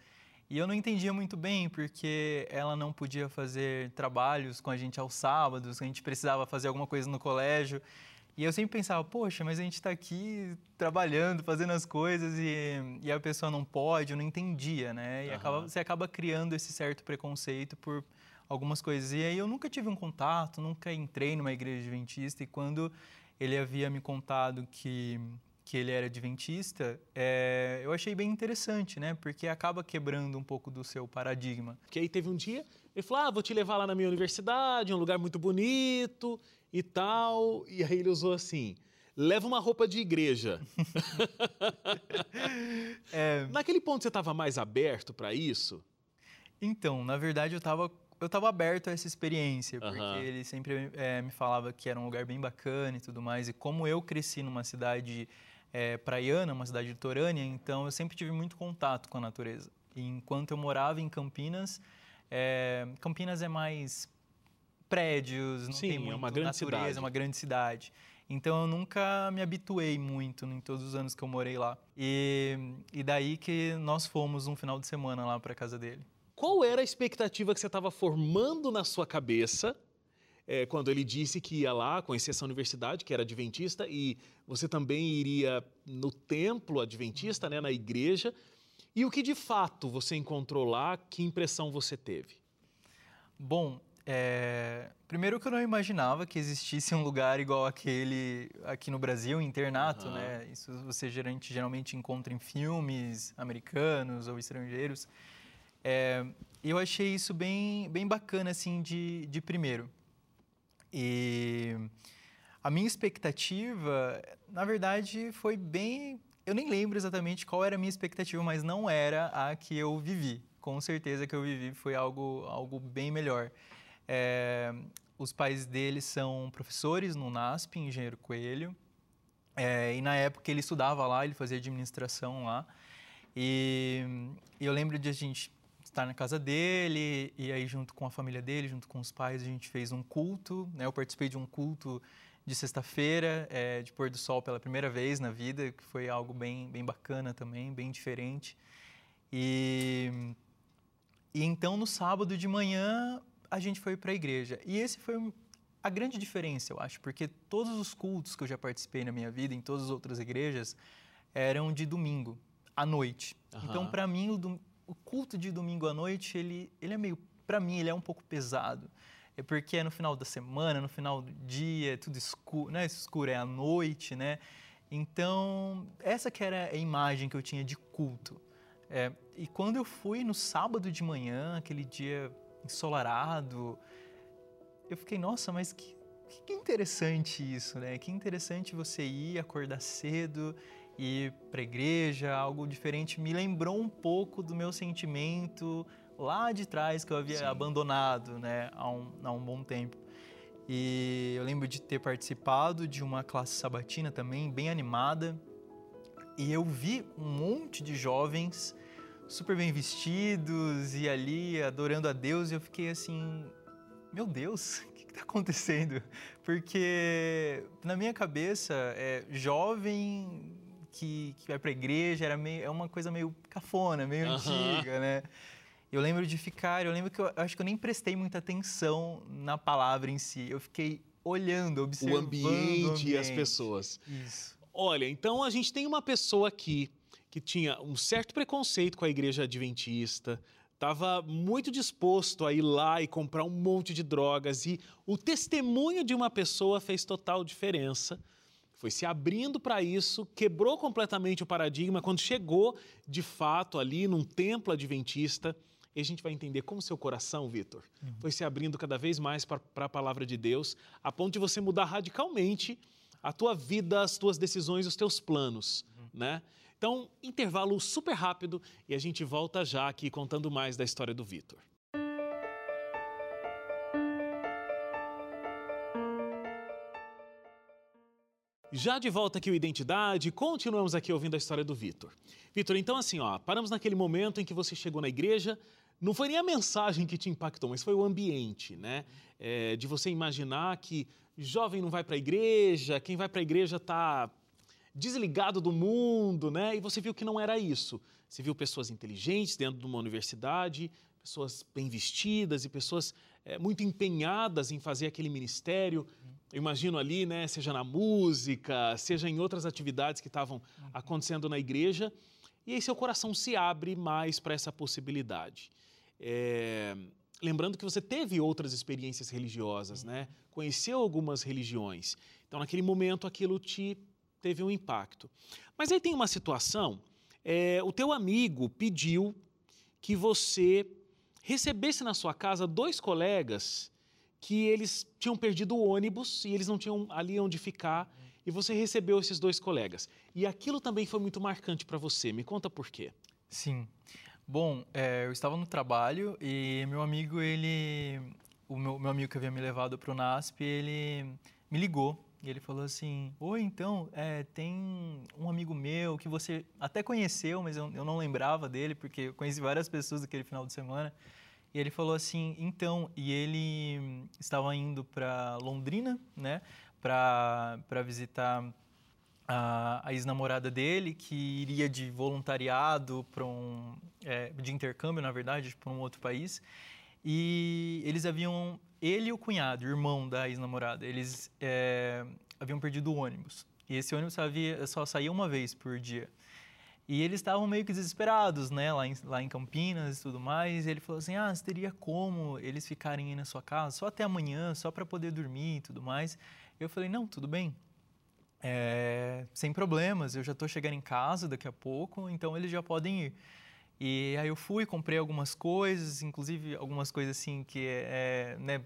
E 0.48 0.58
eu 0.58 0.68
não 0.68 0.74
entendia 0.76 1.12
muito 1.12 1.36
bem 1.36 1.68
porque 1.68 2.48
ela 2.52 2.76
não 2.76 2.94
podia 2.94 3.28
fazer 3.28 3.92
trabalhos 3.92 4.62
com 4.62 4.70
a 4.70 4.78
gente 4.78 5.00
aos 5.00 5.16
sábados, 5.16 5.82
a 5.82 5.86
gente 5.86 6.04
precisava 6.04 6.46
fazer 6.46 6.68
alguma 6.68 6.86
coisa 6.86 7.10
no 7.10 7.18
colégio. 7.18 7.82
E 8.38 8.44
eu 8.44 8.52
sempre 8.52 8.78
pensava, 8.78 9.04
poxa, 9.04 9.44
mas 9.46 9.60
a 9.60 9.64
gente 9.64 9.76
está 9.76 9.90
aqui 9.90 10.58
trabalhando, 10.78 11.42
fazendo 11.44 11.72
as 11.72 11.86
coisas 11.86 12.38
e, 12.38 13.00
e, 13.02 13.12
a 13.12 13.20
pessoa 13.20 13.50
não 13.50 13.64
pode, 13.64 14.12
eu 14.12 14.18
não 14.18 14.24
entendia, 14.24 14.94
né? 14.94 15.26
E 15.26 15.30
uhum. 15.30 15.36
acaba, 15.36 15.62
você 15.62 15.80
acaba 15.80 16.08
criando 16.08 16.54
esse 16.54 16.74
certo 16.74 17.04
preconceito 17.04 17.78
por 17.78 18.04
algumas 18.50 18.82
coisas. 18.82 19.14
E 19.14 19.24
aí 19.24 19.38
eu 19.38 19.48
nunca 19.48 19.70
tive 19.70 19.88
um 19.88 19.96
contato, 19.96 20.60
nunca 20.60 20.92
entrei 20.92 21.36
numa 21.36 21.54
igreja 21.54 21.82
adventista 21.88 22.44
e 22.44 22.48
quando 22.48 22.92
ele 23.40 23.58
havia 23.58 23.90
me 23.90 24.02
contado 24.02 24.68
que 24.70 25.20
que 25.66 25.78
ele 25.78 25.92
era 25.92 26.06
adventista, 26.06 27.00
é, 27.16 27.82
eu 27.84 27.92
achei 27.92 28.14
bem 28.14 28.30
interessante, 28.30 29.00
né? 29.00 29.16
Porque 29.16 29.48
acaba 29.48 29.84
quebrando 29.84 30.38
um 30.38 30.44
pouco 30.44 30.70
do 30.70 30.84
seu 30.84 31.08
paradigma. 31.08 31.76
Porque 31.82 31.98
aí 31.98 32.08
teve 32.08 32.30
um 32.30 32.36
dia, 32.36 32.64
ele 32.96 33.02
falou: 33.02 33.24
ah, 33.24 33.32
vou 33.32 33.42
te 33.42 33.52
levar 33.52 33.78
lá 33.78 33.88
na 33.88 33.96
minha 33.96 34.08
universidade, 34.08 34.94
um 34.94 34.98
lugar 34.98 35.18
muito 35.18 35.40
bonito 35.40 36.40
e 36.76 36.84
tal. 36.84 37.66
E 37.70 37.84
aí 37.84 38.00
ele 38.00 38.10
usou 38.10 38.34
assim: 38.34 38.76
leva 39.16 39.48
uma 39.48 39.60
roupa 39.60 39.88
de 39.88 40.00
igreja. 40.00 40.62
é... 43.14 43.48
Naquele 43.48 43.80
ponto 43.80 44.04
você 44.04 44.10
estava 44.10 44.34
mais 44.34 44.58
aberto 44.58 45.14
para 45.14 45.34
isso? 45.34 45.82
Então, 46.62 47.06
na 47.06 47.16
verdade, 47.16 47.56
eu 47.56 47.60
estava 47.60 47.90
eu 48.20 48.28
estava 48.28 48.48
aberto 48.48 48.90
a 48.90 48.92
essa 48.92 49.08
experiência, 49.08 49.80
porque 49.80 50.00
uhum. 50.00 50.16
ele 50.16 50.44
sempre 50.46 50.90
é, 50.94 51.22
me 51.22 51.32
falava 51.32 51.74
que 51.74 51.90
era 51.90 52.00
um 52.00 52.06
lugar 52.06 52.26
bem 52.26 52.40
bacana 52.40 52.98
e 52.98 53.02
tudo 53.02 53.22
mais. 53.22 53.50
E 53.50 53.54
como 53.54 53.86
eu 53.86 54.02
cresci 54.02 54.42
numa 54.42 54.64
cidade 54.64 55.28
é, 55.72 55.98
praiana, 55.98 56.54
uma 56.54 56.66
cidade 56.66 56.88
litorânea, 56.88 57.44
então 57.44 57.86
eu 57.86 57.92
sempre 57.92 58.16
tive 58.16 58.32
muito 58.32 58.56
contato 58.56 59.10
com 59.10 59.18
a 59.18 59.22
natureza. 59.22 59.70
E 59.96 60.02
enquanto 60.02 60.52
eu 60.52 60.58
morava 60.58 61.02
em 61.02 61.10
Campinas, 61.10 61.82
é, 62.32 62.88
Campinas 63.02 63.42
é 63.42 63.50
mais 63.50 64.08
prédios, 64.90 65.68
não 65.68 65.74
Sim, 65.74 65.90
tem 65.90 66.00
muito 66.00 66.14
é 66.14 66.16
uma 66.16 66.30
grande 66.30 66.46
natureza, 66.48 66.78
cidade. 66.78 66.98
é 66.98 67.00
uma 67.00 67.10
grande 67.10 67.38
cidade. 67.38 67.94
Então 68.30 68.62
eu 68.62 68.68
nunca 68.68 69.30
me 69.32 69.42
habituei 69.42 70.00
muito 70.00 70.46
em 70.46 70.60
todos 70.60 70.84
os 70.84 70.96
anos 70.96 71.14
que 71.14 71.24
eu 71.24 71.28
morei 71.28 71.58
lá. 71.58 71.78
E, 71.96 72.58
e 72.92 73.04
daí 73.04 73.38
que 73.38 73.76
nós 73.76 74.06
fomos 74.06 74.48
um 74.48 74.56
final 74.56 74.80
de 74.80 74.88
semana 74.88 75.26
lá 75.26 75.40
para 75.40 75.54
casa 75.54 75.78
dele 75.78 76.02
qual 76.36 76.64
era 76.64 76.82
a 76.82 76.84
expectativa 76.84 77.54
que 77.54 77.60
você 77.60 77.68
estava 77.68 77.90
formando 77.90 78.70
na 78.70 78.84
sua 78.84 79.08
cabeça 79.08 79.76
é, 80.46 80.66
quando 80.66 80.92
ele 80.92 81.04
disse 81.04 81.42
que 81.42 81.62
ia 81.62 81.74
lá 81.74 82.02
conhecer 82.02 82.32
essa 82.32 82.46
universidade, 82.46 83.04
que 83.04 83.14
era 83.14 83.24
adventista, 83.24 83.88
e 83.88 84.18
você 84.46 84.68
também 84.68 85.08
iria 85.08 85.64
no 85.86 86.12
templo 86.12 86.82
adventista, 86.82 87.50
né, 87.50 87.60
na 87.60 87.72
igreja. 87.72 88.32
E 88.96 89.04
o 89.06 89.10
que 89.10 89.24
de 89.24 89.34
fato 89.34 89.90
você 89.90 90.16
encontrou 90.16 90.66
lá? 90.66 90.98
Que 90.98 91.24
impressão 91.24 91.72
você 91.72 91.98
teve? 91.98 92.36
Bom, 93.40 93.80
é... 94.06 94.90
primeiro 95.08 95.40
que 95.40 95.48
eu 95.48 95.52
não 95.52 95.62
imaginava 95.62 96.26
que 96.26 96.38
existisse 96.38 96.94
um 96.94 97.04
lugar 97.04 97.40
igual 97.40 97.66
aquele 97.66 98.50
aqui 98.64 98.92
no 98.92 99.00
Brasil, 99.00 99.42
internato, 99.42 100.08
uhum. 100.08 100.14
né? 100.14 100.48
Isso 100.52 100.72
você 100.84 101.10
geralmente, 101.10 101.54
geralmente 101.54 101.98
encontra 101.98 102.34
em 102.34 102.40
filmes 102.40 103.34
americanos 103.38 104.28
ou 104.28 104.38
estrangeiros. 104.38 105.08
É, 105.84 106.26
eu 106.64 106.78
achei 106.80 107.14
isso 107.14 107.34
bem, 107.34 107.90
bem 107.90 108.08
bacana, 108.08 108.50
assim, 108.50 108.82
de, 108.82 109.28
de 109.28 109.40
primeiro. 109.40 109.88
E 110.92 111.76
a 112.64 112.72
minha 112.72 112.88
expectativa, 112.88 114.22
na 114.50 114.66
verdade, 114.66 115.32
foi 115.32 115.56
bem... 115.56 116.20
Eu 116.46 116.56
nem 116.56 116.70
lembro 116.70 116.98
exatamente 116.98 117.46
qual 117.46 117.64
era 117.64 117.76
a 117.76 117.78
minha 117.78 117.90
expectativa, 117.90 118.42
mas 118.42 118.64
não 118.64 118.90
era 118.90 119.28
a 119.28 119.56
que 119.56 119.78
eu 119.78 120.00
vivi. 120.00 120.44
Com 120.62 120.82
certeza 120.82 121.28
que 121.28 121.36
eu 121.36 121.44
vivi 121.44 121.74
foi 121.74 121.94
algo, 121.94 122.46
algo 122.48 122.80
bem 122.80 123.12
melhor. 123.12 123.52
É, 124.08 124.74
os 125.18 125.32
pais 125.32 125.66
dele 125.66 126.02
são 126.02 126.50
professores 126.52 127.16
no 127.16 127.30
NASP, 127.30 127.80
Engenheiro 127.80 128.18
Coelho. 128.18 128.76
É, 129.56 129.96
e 129.96 130.02
na 130.02 130.16
época 130.16 130.52
ele 130.52 130.60
estudava 130.60 131.08
lá, 131.08 131.24
ele 131.24 131.34
fazia 131.34 131.58
administração 131.58 132.46
lá. 132.46 132.66
E 133.36 134.04
eu 134.60 134.74
lembro 134.74 135.00
de 135.00 135.10
a 135.10 135.14
gente 135.14 135.52
estar 135.84 136.06
na 136.06 136.14
casa 136.14 136.38
dele 136.38 137.34
e 137.38 137.52
aí 137.52 137.68
junto 137.68 137.94
com 137.94 138.06
a 138.06 138.12
família 138.12 138.42
dele, 138.42 138.68
junto 138.68 138.88
com 138.88 139.00
os 139.00 139.12
pais, 139.12 139.42
a 139.42 139.46
gente 139.46 139.70
fez 139.70 139.92
um 139.92 140.04
culto. 140.04 140.70
Né? 140.74 140.86
Eu 140.86 140.92
participei 140.92 141.30
de 141.30 141.38
um 141.38 141.46
culto 141.46 142.02
de 142.46 142.54
sexta-feira, 142.54 143.48
é, 143.50 143.82
de 143.82 143.92
pôr 143.92 144.10
do 144.10 144.18
sol 144.18 144.42
pela 144.42 144.60
primeira 144.60 144.90
vez 144.90 145.20
na 145.20 145.32
vida, 145.32 145.72
que 145.72 145.84
foi 145.84 146.10
algo 146.10 146.34
bem, 146.34 146.70
bem 146.70 146.84
bacana 146.84 147.34
também, 147.34 147.74
bem 147.74 147.92
diferente. 147.92 148.58
E, 149.32 150.34
e 151.34 151.44
então 151.44 151.76
no 151.76 151.88
sábado 151.88 152.38
de 152.38 152.48
manhã 152.48 153.22
a 153.56 153.60
gente 153.60 153.80
foi 153.80 153.96
para 153.96 154.12
a 154.12 154.14
igreja. 154.14 154.60
E 154.66 154.78
esse 154.78 155.00
foi 155.00 155.16
a 155.82 155.90
grande 155.90 156.18
diferença, 156.18 156.74
eu 156.74 156.80
acho, 156.80 157.00
porque 157.00 157.26
todos 157.28 157.72
os 157.80 157.94
cultos 157.94 158.36
que 158.36 158.44
eu 158.44 158.48
já 158.48 158.58
participei 158.58 159.06
na 159.06 159.14
minha 159.14 159.32
vida, 159.32 159.54
em 159.54 159.62
todas 159.62 159.86
as 159.86 159.90
outras 159.90 160.20
igrejas, 160.20 160.76
eram 161.34 161.72
de 161.72 161.86
domingo, 161.86 162.38
à 162.76 162.86
noite. 162.86 163.34
Uhum. 163.54 163.62
Então, 163.64 163.88
para 163.88 164.06
mim, 164.06 164.30
o, 164.30 164.60
o 164.86 164.94
culto 164.94 165.38
de 165.38 165.52
domingo 165.52 165.88
à 165.88 165.94
noite, 165.94 166.38
ele, 166.38 166.70
ele 166.82 166.96
é 166.96 166.98
meio, 166.98 167.18
para 167.48 167.62
mim, 167.62 167.80
ele 167.80 167.90
é 167.90 167.94
um 167.94 168.02
pouco 168.02 168.22
pesado. 168.26 168.92
É 169.38 169.42
porque 169.42 169.78
é 169.78 169.84
no 169.84 169.92
final 169.92 170.18
da 170.18 170.26
semana, 170.26 170.82
no 170.82 170.90
final 170.90 171.22
do 171.22 171.32
dia, 171.46 171.94
é 171.94 171.98
tudo 171.98 172.18
escuro, 172.18 172.74
não 172.74 172.80
é 172.82 172.86
escuro, 172.86 173.32
é 173.32 173.36
à 173.36 173.46
noite, 173.46 174.18
né? 174.18 174.40
Então, 174.92 175.88
essa 176.00 176.30
que 176.30 176.44
era 176.44 176.72
a 176.74 176.76
imagem 176.76 177.30
que 177.30 177.38
eu 177.38 177.42
tinha 177.42 177.64
de 177.64 177.78
culto. 177.78 178.42
É, 178.90 179.14
e 179.38 179.48
quando 179.48 179.78
eu 179.78 179.86
fui 179.86 180.26
no 180.26 180.34
sábado 180.34 180.92
de 180.92 181.04
manhã, 181.04 181.58
aquele 181.58 181.86
dia 181.86 182.32
ensolarado, 182.66 183.78
eu 184.90 184.98
fiquei, 184.98 185.18
nossa, 185.18 185.52
mas 185.52 185.72
que, 185.72 185.96
que 186.46 186.54
interessante 186.54 187.42
isso, 187.42 187.80
né? 187.80 187.98
Que 187.98 188.12
interessante 188.12 188.76
você 188.76 189.04
ir, 189.04 189.40
acordar 189.40 189.82
cedo 189.82 190.56
ir 190.98 191.34
para 191.52 191.62
a 191.62 191.64
igreja, 191.64 192.34
algo 192.34 192.68
diferente, 192.68 193.20
me 193.20 193.34
lembrou 193.34 193.80
um 193.80 193.90
pouco 193.90 194.42
do 194.42 194.56
meu 194.56 194.72
sentimento 194.72 195.86
lá 196.18 196.52
de 196.52 196.66
trás 196.66 197.04
que 197.04 197.12
eu 197.12 197.18
havia 197.18 197.40
Sim. 197.40 197.46
abandonado, 197.46 198.40
né, 198.40 198.70
há 198.74 198.90
um, 198.90 199.12
há 199.24 199.32
um 199.32 199.44
bom 199.44 199.64
tempo. 199.64 199.98
E 200.68 201.36
eu 201.38 201.44
lembro 201.44 201.68
de 201.68 201.82
ter 201.82 202.00
participado 202.00 202.88
de 202.88 203.04
uma 203.04 203.24
classe 203.24 203.54
sabatina 203.54 204.12
também, 204.12 204.52
bem 204.52 204.70
animada. 204.70 205.40
E 206.38 206.52
eu 206.52 206.64
vi 206.64 207.06
um 207.18 207.30
monte 207.30 207.84
de 207.84 207.96
jovens 207.96 208.76
super 209.28 209.56
bem 209.56 209.72
vestidos 209.72 210.94
e 210.96 211.10
ali 211.10 211.62
adorando 211.62 212.08
a 212.08 212.14
Deus. 212.14 212.52
E 212.52 212.56
eu 212.56 212.60
fiquei 212.60 212.90
assim: 212.90 213.46
Meu 214.14 214.26
Deus, 214.26 214.80
o 214.90 214.94
que 214.94 215.04
está 215.04 215.22
acontecendo? 215.22 216.02
Porque 216.44 217.64
na 217.84 217.96
minha 217.96 218.14
cabeça, 218.14 218.74
é, 218.96 219.26
jovem 219.30 220.56
que, 220.92 221.36
que 221.40 221.48
vai 221.48 221.60
para 221.60 221.70
a 221.70 221.74
igreja 221.74 222.26
era 222.26 222.38
meio, 222.38 222.64
é 222.64 222.70
uma 222.70 222.88
coisa 222.88 223.12
meio 223.12 223.36
cafona, 223.50 224.08
meio 224.08 224.28
uhum. 224.28 224.36
antiga, 224.36 225.00
né? 225.00 225.24
Eu 225.92 226.02
lembro 226.02 226.26
de 226.26 226.38
ficar, 226.38 226.86
eu 226.86 226.92
lembro 226.92 227.10
que 227.12 227.22
eu, 227.22 227.32
acho 227.36 227.56
que 227.56 227.62
eu 227.62 227.66
nem 227.66 227.78
prestei 227.78 228.16
muita 228.16 228.40
atenção 228.40 229.24
na 229.30 229.58
palavra 229.58 230.12
em 230.12 230.18
si. 230.18 230.50
Eu 230.50 230.60
fiquei 230.60 231.02
olhando, 231.24 231.84
observando 231.84 232.24
o 232.24 232.26
ambiente, 232.26 232.86
o 232.86 232.90
ambiente. 232.92 233.10
e 233.10 233.18
as 233.18 233.30
pessoas. 233.30 234.00
Isso. 234.08 234.58
Olha, 234.74 235.08
então 235.08 235.42
a 235.42 235.50
gente 235.50 235.72
tem 235.72 235.88
uma 235.88 236.02
pessoa 236.02 236.50
aqui 236.50 236.92
que 237.36 237.42
tinha 237.42 237.82
um 237.82 237.98
certo 237.98 238.34
preconceito 238.34 238.98
com 238.98 239.04
a 239.04 239.10
igreja 239.10 239.44
adventista, 239.44 240.40
estava 240.74 241.22
muito 241.22 241.70
disposto 241.70 242.46
a 242.46 242.54
ir 242.54 242.62
lá 242.62 243.02
e 243.02 243.08
comprar 243.10 243.44
um 243.44 243.50
monte 243.50 243.94
de 243.94 244.04
drogas 244.04 244.66
e 244.66 244.80
o 245.06 245.18
testemunho 245.18 246.02
de 246.02 246.16
uma 246.16 246.30
pessoa 246.30 246.80
fez 246.80 247.04
total 247.04 247.44
diferença. 247.44 248.18
Foi 248.78 248.90
se 248.90 249.06
abrindo 249.06 249.60
para 249.60 249.84
isso, 249.84 250.26
quebrou 250.28 250.78
completamente 250.78 251.44
o 251.44 251.46
paradigma 251.46 252.02
quando 252.02 252.22
chegou 252.22 252.78
de 253.06 253.22
fato 253.22 253.80
ali 253.80 254.08
num 254.08 254.24
templo 254.24 254.72
adventista 254.72 255.54
e 255.94 256.00
a 256.00 256.06
gente 256.06 256.24
vai 256.24 256.32
entender 256.32 256.62
como 256.62 256.82
seu 256.82 256.98
coração, 256.98 257.50
Vitor, 257.50 257.84
uhum. 258.02 258.16
foi 258.20 258.32
se 258.32 258.46
abrindo 258.46 258.78
cada 258.78 258.98
vez 258.98 259.20
mais 259.20 259.44
para 259.44 259.60
a 259.76 259.90
palavra 259.90 260.26
de 260.26 260.38
Deus, 260.38 260.78
a 261.04 261.12
ponto 261.12 261.34
de 261.34 261.40
você 261.40 261.60
mudar 261.60 261.84
radicalmente 261.84 262.80
a 263.22 263.34
tua 263.34 263.54
vida, 263.54 264.04
as 264.04 264.18
tuas 264.18 264.38
decisões, 264.38 264.88
os 264.88 264.96
teus 264.96 265.20
planos, 265.20 265.84
uhum. 265.98 266.08
né? 266.14 266.42
Então, 266.78 267.10
intervalo 267.24 267.80
super 267.80 268.14
rápido 268.14 268.62
e 268.88 268.94
a 268.94 269.00
gente 269.00 269.24
volta 269.24 269.64
já 269.64 269.88
aqui 269.88 270.10
contando 270.10 270.52
mais 270.52 270.76
da 270.76 270.84
história 270.84 271.14
do 271.14 271.24
Vitor. 271.24 271.60
Já 278.74 279.00
de 279.00 279.10
volta 279.10 279.38
aqui 279.38 279.50
o 279.50 279.56
Identidade, 279.56 280.30
continuamos 280.34 280.94
aqui 280.94 281.14
ouvindo 281.14 281.36
a 281.36 281.38
história 281.38 281.64
do 281.64 281.74
Vitor. 281.74 282.12
Vitor, 282.54 282.76
então 282.76 282.98
assim, 282.98 283.22
ó, 283.22 283.40
paramos 283.40 283.70
naquele 283.70 283.96
momento 283.96 284.42
em 284.42 284.46
que 284.46 284.54
você 284.54 284.76
chegou 284.76 285.02
na 285.02 285.08
igreja, 285.08 285.58
não 286.02 286.14
foi 286.14 286.28
nem 286.28 286.38
a 286.38 286.44
mensagem 286.44 287.08
que 287.08 287.18
te 287.18 287.30
impactou, 287.30 287.70
mas 287.70 287.82
foi 287.84 287.94
o 287.94 288.04
ambiente, 288.04 288.76
né? 288.76 289.06
É, 289.40 289.78
de 289.78 289.88
você 289.88 290.10
imaginar 290.10 290.76
que 290.78 291.08
jovem 291.38 291.82
não 291.82 291.90
vai 291.90 292.04
para 292.04 292.16
a 292.16 292.18
igreja, 292.18 293.00
quem 293.00 293.16
vai 293.16 293.30
para 293.30 293.40
a 293.40 293.44
igreja 293.44 293.78
está 293.78 294.30
desligado 294.96 295.60
do 295.60 295.74
mundo, 295.74 296.50
né? 296.50 296.76
E 296.76 296.80
você 296.80 297.02
viu 297.02 297.14
que 297.14 297.26
não 297.26 297.38
era 297.38 297.60
isso. 297.60 298.00
Você 298.30 298.42
viu 298.42 298.56
pessoas 298.56 298.90
inteligentes 298.90 299.58
dentro 299.58 299.80
de 299.80 299.86
uma 299.86 300.00
universidade, 300.00 300.90
pessoas 301.22 301.66
bem 301.76 301.90
vestidas 301.90 302.64
e 302.64 302.70
pessoas 302.70 303.14
é, 303.44 303.60
muito 303.60 303.84
empenhadas 303.84 304.72
em 304.72 304.80
fazer 304.80 305.08
aquele 305.08 305.30
ministério. 305.30 306.08
Eu 306.52 306.58
imagino 306.58 306.98
ali, 306.98 307.26
né? 307.26 307.48
Seja 307.48 307.74
na 307.74 307.84
música, 307.84 308.96
seja 308.98 309.30
em 309.30 309.40
outras 309.40 309.66
atividades 309.66 310.22
que 310.22 310.30
estavam 310.30 310.62
acontecendo 310.94 311.50
na 311.50 311.60
igreja. 311.60 312.12
E 312.66 312.74
aí 312.74 312.82
seu 312.82 312.96
coração 312.96 313.34
se 313.34 313.56
abre 313.56 313.96
mais 313.96 314.40
para 314.40 314.54
essa 314.54 314.72
possibilidade. 314.72 315.70
É, 316.20 316.96
lembrando 317.42 317.78
que 317.78 317.84
você 317.84 318.02
teve 318.02 318.40
outras 318.40 318.72
experiências 318.72 319.30
religiosas, 319.30 320.04
né? 320.04 320.28
Conheceu 320.50 321.00
algumas 321.00 321.44
religiões. 321.44 322.16
Então, 322.48 322.60
naquele 322.60 322.82
momento, 322.82 323.28
aquilo 323.28 323.60
te 323.60 323.98
teve 324.46 324.62
um 324.62 324.70
impacto. 324.70 325.28
Mas 325.76 325.92
aí 325.92 326.00
tem 326.00 326.14
uma 326.14 326.28
situação, 326.28 327.00
é, 327.44 327.82
o 327.82 327.92
teu 327.92 328.12
amigo 328.12 328.70
pediu 328.70 329.34
que 330.00 330.16
você 330.16 330.86
recebesse 331.42 332.04
na 332.04 332.14
sua 332.14 332.32
casa 332.32 332.68
dois 332.68 333.00
colegas 333.00 333.92
que 334.40 334.66
eles 334.68 335.04
tinham 335.18 335.36
perdido 335.36 335.76
o 335.76 335.84
ônibus 335.84 336.46
e 336.46 336.54
eles 336.54 336.68
não 336.68 336.78
tinham 336.78 337.08
ali 337.10 337.40
onde 337.40 337.58
ficar 337.58 338.08
e 338.46 338.52
você 338.52 338.72
recebeu 338.76 339.20
esses 339.20 339.40
dois 339.40 339.60
colegas. 339.60 340.08
E 340.36 340.46
aquilo 340.46 340.80
também 340.80 341.08
foi 341.08 341.20
muito 341.20 341.42
marcante 341.42 341.84
para 341.84 341.98
você. 341.98 342.32
Me 342.32 342.44
conta 342.44 342.70
por 342.70 342.92
quê. 342.92 343.12
Sim. 343.50 343.88
Bom, 344.48 344.86
é, 344.94 345.26
eu 345.26 345.32
estava 345.32 345.58
no 345.58 345.66
trabalho 345.66 346.38
e 346.40 346.86
meu 346.88 347.02
amigo, 347.02 347.42
ele, 347.42 348.22
o 348.70 348.78
meu, 348.78 349.00
meu 349.00 349.10
amigo 349.10 349.32
que 349.32 349.40
havia 349.40 349.50
me 349.50 349.60
levado 349.60 349.98
para 349.98 350.12
o 350.12 350.14
NASP, 350.14 350.64
ele 350.64 351.36
me 351.72 351.80
ligou 351.80 352.25
e 352.46 352.50
ele 352.50 352.60
falou 352.60 352.84
assim: 352.84 353.34
Oi, 353.40 353.60
então, 353.60 354.08
é, 354.14 354.44
tem 354.44 355.24
um 355.36 355.50
amigo 355.50 355.74
meu 355.74 356.16
que 356.16 356.30
você 356.30 356.64
até 356.80 357.02
conheceu, 357.02 357.64
mas 357.64 357.76
eu, 357.76 357.92
eu 357.92 358.06
não 358.06 358.18
lembrava 358.18 358.70
dele, 358.70 358.94
porque 358.94 359.22
eu 359.22 359.34
conheci 359.34 359.60
várias 359.60 359.90
pessoas 359.90 360.22
naquele 360.22 360.44
final 360.44 360.64
de 360.64 360.72
semana. 360.72 361.12
E 361.74 361.80
ele 361.80 361.90
falou 361.90 362.14
assim: 362.14 362.56
Então, 362.60 363.10
e 363.18 363.32
ele 363.32 364.28
estava 364.40 364.76
indo 364.76 365.04
para 365.04 365.58
Londrina, 365.58 366.20
né, 366.38 366.62
para 367.02 368.04
visitar 368.06 368.64
a, 369.48 370.08
a 370.08 370.14
ex-namorada 370.14 370.70
dele, 370.70 371.16
que 371.16 371.36
iria 371.36 371.90
de 371.90 372.12
voluntariado 372.12 373.26
para 373.32 373.44
um. 373.44 373.98
É, 374.24 374.52
de 374.62 374.72
intercâmbio, 374.72 375.20
na 375.20 375.32
verdade, 375.32 375.76
para 375.76 375.92
um 375.92 376.00
outro 376.00 376.22
país. 376.22 376.62
E 377.24 378.04
eles 378.06 378.24
haviam. 378.24 378.80
Ele 379.06 379.30
e 379.30 379.32
o 379.32 379.38
cunhado, 379.38 379.86
irmão 379.86 380.28
da 380.28 380.50
ex-namorada, 380.50 381.06
eles 381.06 381.52
é, 381.60 382.26
haviam 382.60 382.80
perdido 382.80 383.12
o 383.12 383.16
ônibus. 383.18 383.66
E 383.88 383.96
esse 383.96 384.16
ônibus 384.16 384.40
havia, 384.40 384.88
só 384.88 385.06
saía 385.06 385.32
uma 385.32 385.48
vez 385.48 385.76
por 385.76 386.00
dia. 386.00 386.28
E 387.08 387.22
eles 387.22 387.40
estavam 387.40 387.68
meio 387.68 387.86
que 387.86 387.94
desesperados, 387.94 388.72
né, 388.72 388.92
lá 388.92 389.06
em, 389.06 389.14
lá 389.26 389.44
em 389.44 389.48
Campinas 389.48 390.18
e 390.18 390.24
tudo 390.24 390.40
mais. 390.40 390.88
E 390.88 390.90
ele 390.90 391.00
falou 391.00 391.20
assim: 391.20 391.36
ah, 391.36 391.54
teria 391.64 391.92
como 391.92 392.58
eles 392.58 392.88
ficarem 392.88 393.30
aí 393.30 393.36
na 393.36 393.46
sua 393.46 393.62
casa 393.62 393.96
só 393.96 394.08
até 394.08 394.24
amanhã, 394.24 394.74
só 394.74 394.90
para 394.90 395.06
poder 395.06 395.32
dormir 395.32 395.78
e 395.78 395.82
tudo 395.82 396.02
mais. 396.02 396.36
Eu 396.80 396.90
falei: 396.90 397.08
não, 397.08 397.28
tudo 397.28 397.48
bem, 397.48 397.76
é, 398.64 399.46
sem 399.54 399.72
problemas, 399.72 400.36
eu 400.36 400.42
já 400.42 400.54
estou 400.54 400.68
chegando 400.68 400.94
em 400.94 401.02
casa 401.02 401.48
daqui 401.48 401.68
a 401.68 401.72
pouco, 401.72 402.28
então 402.28 402.58
eles 402.58 402.72
já 402.72 402.82
podem 402.82 403.26
ir. 403.26 403.34
E 404.00 404.36
aí 404.40 404.48
eu 404.48 404.56
fui, 404.56 404.86
comprei 404.86 405.18
algumas 405.18 405.56
coisas, 405.56 406.22
inclusive 406.22 406.76
algumas 406.76 407.12
coisas 407.12 407.38
assim 407.38 407.64
que 407.64 407.86
é, 407.88 408.58
né, 408.60 408.82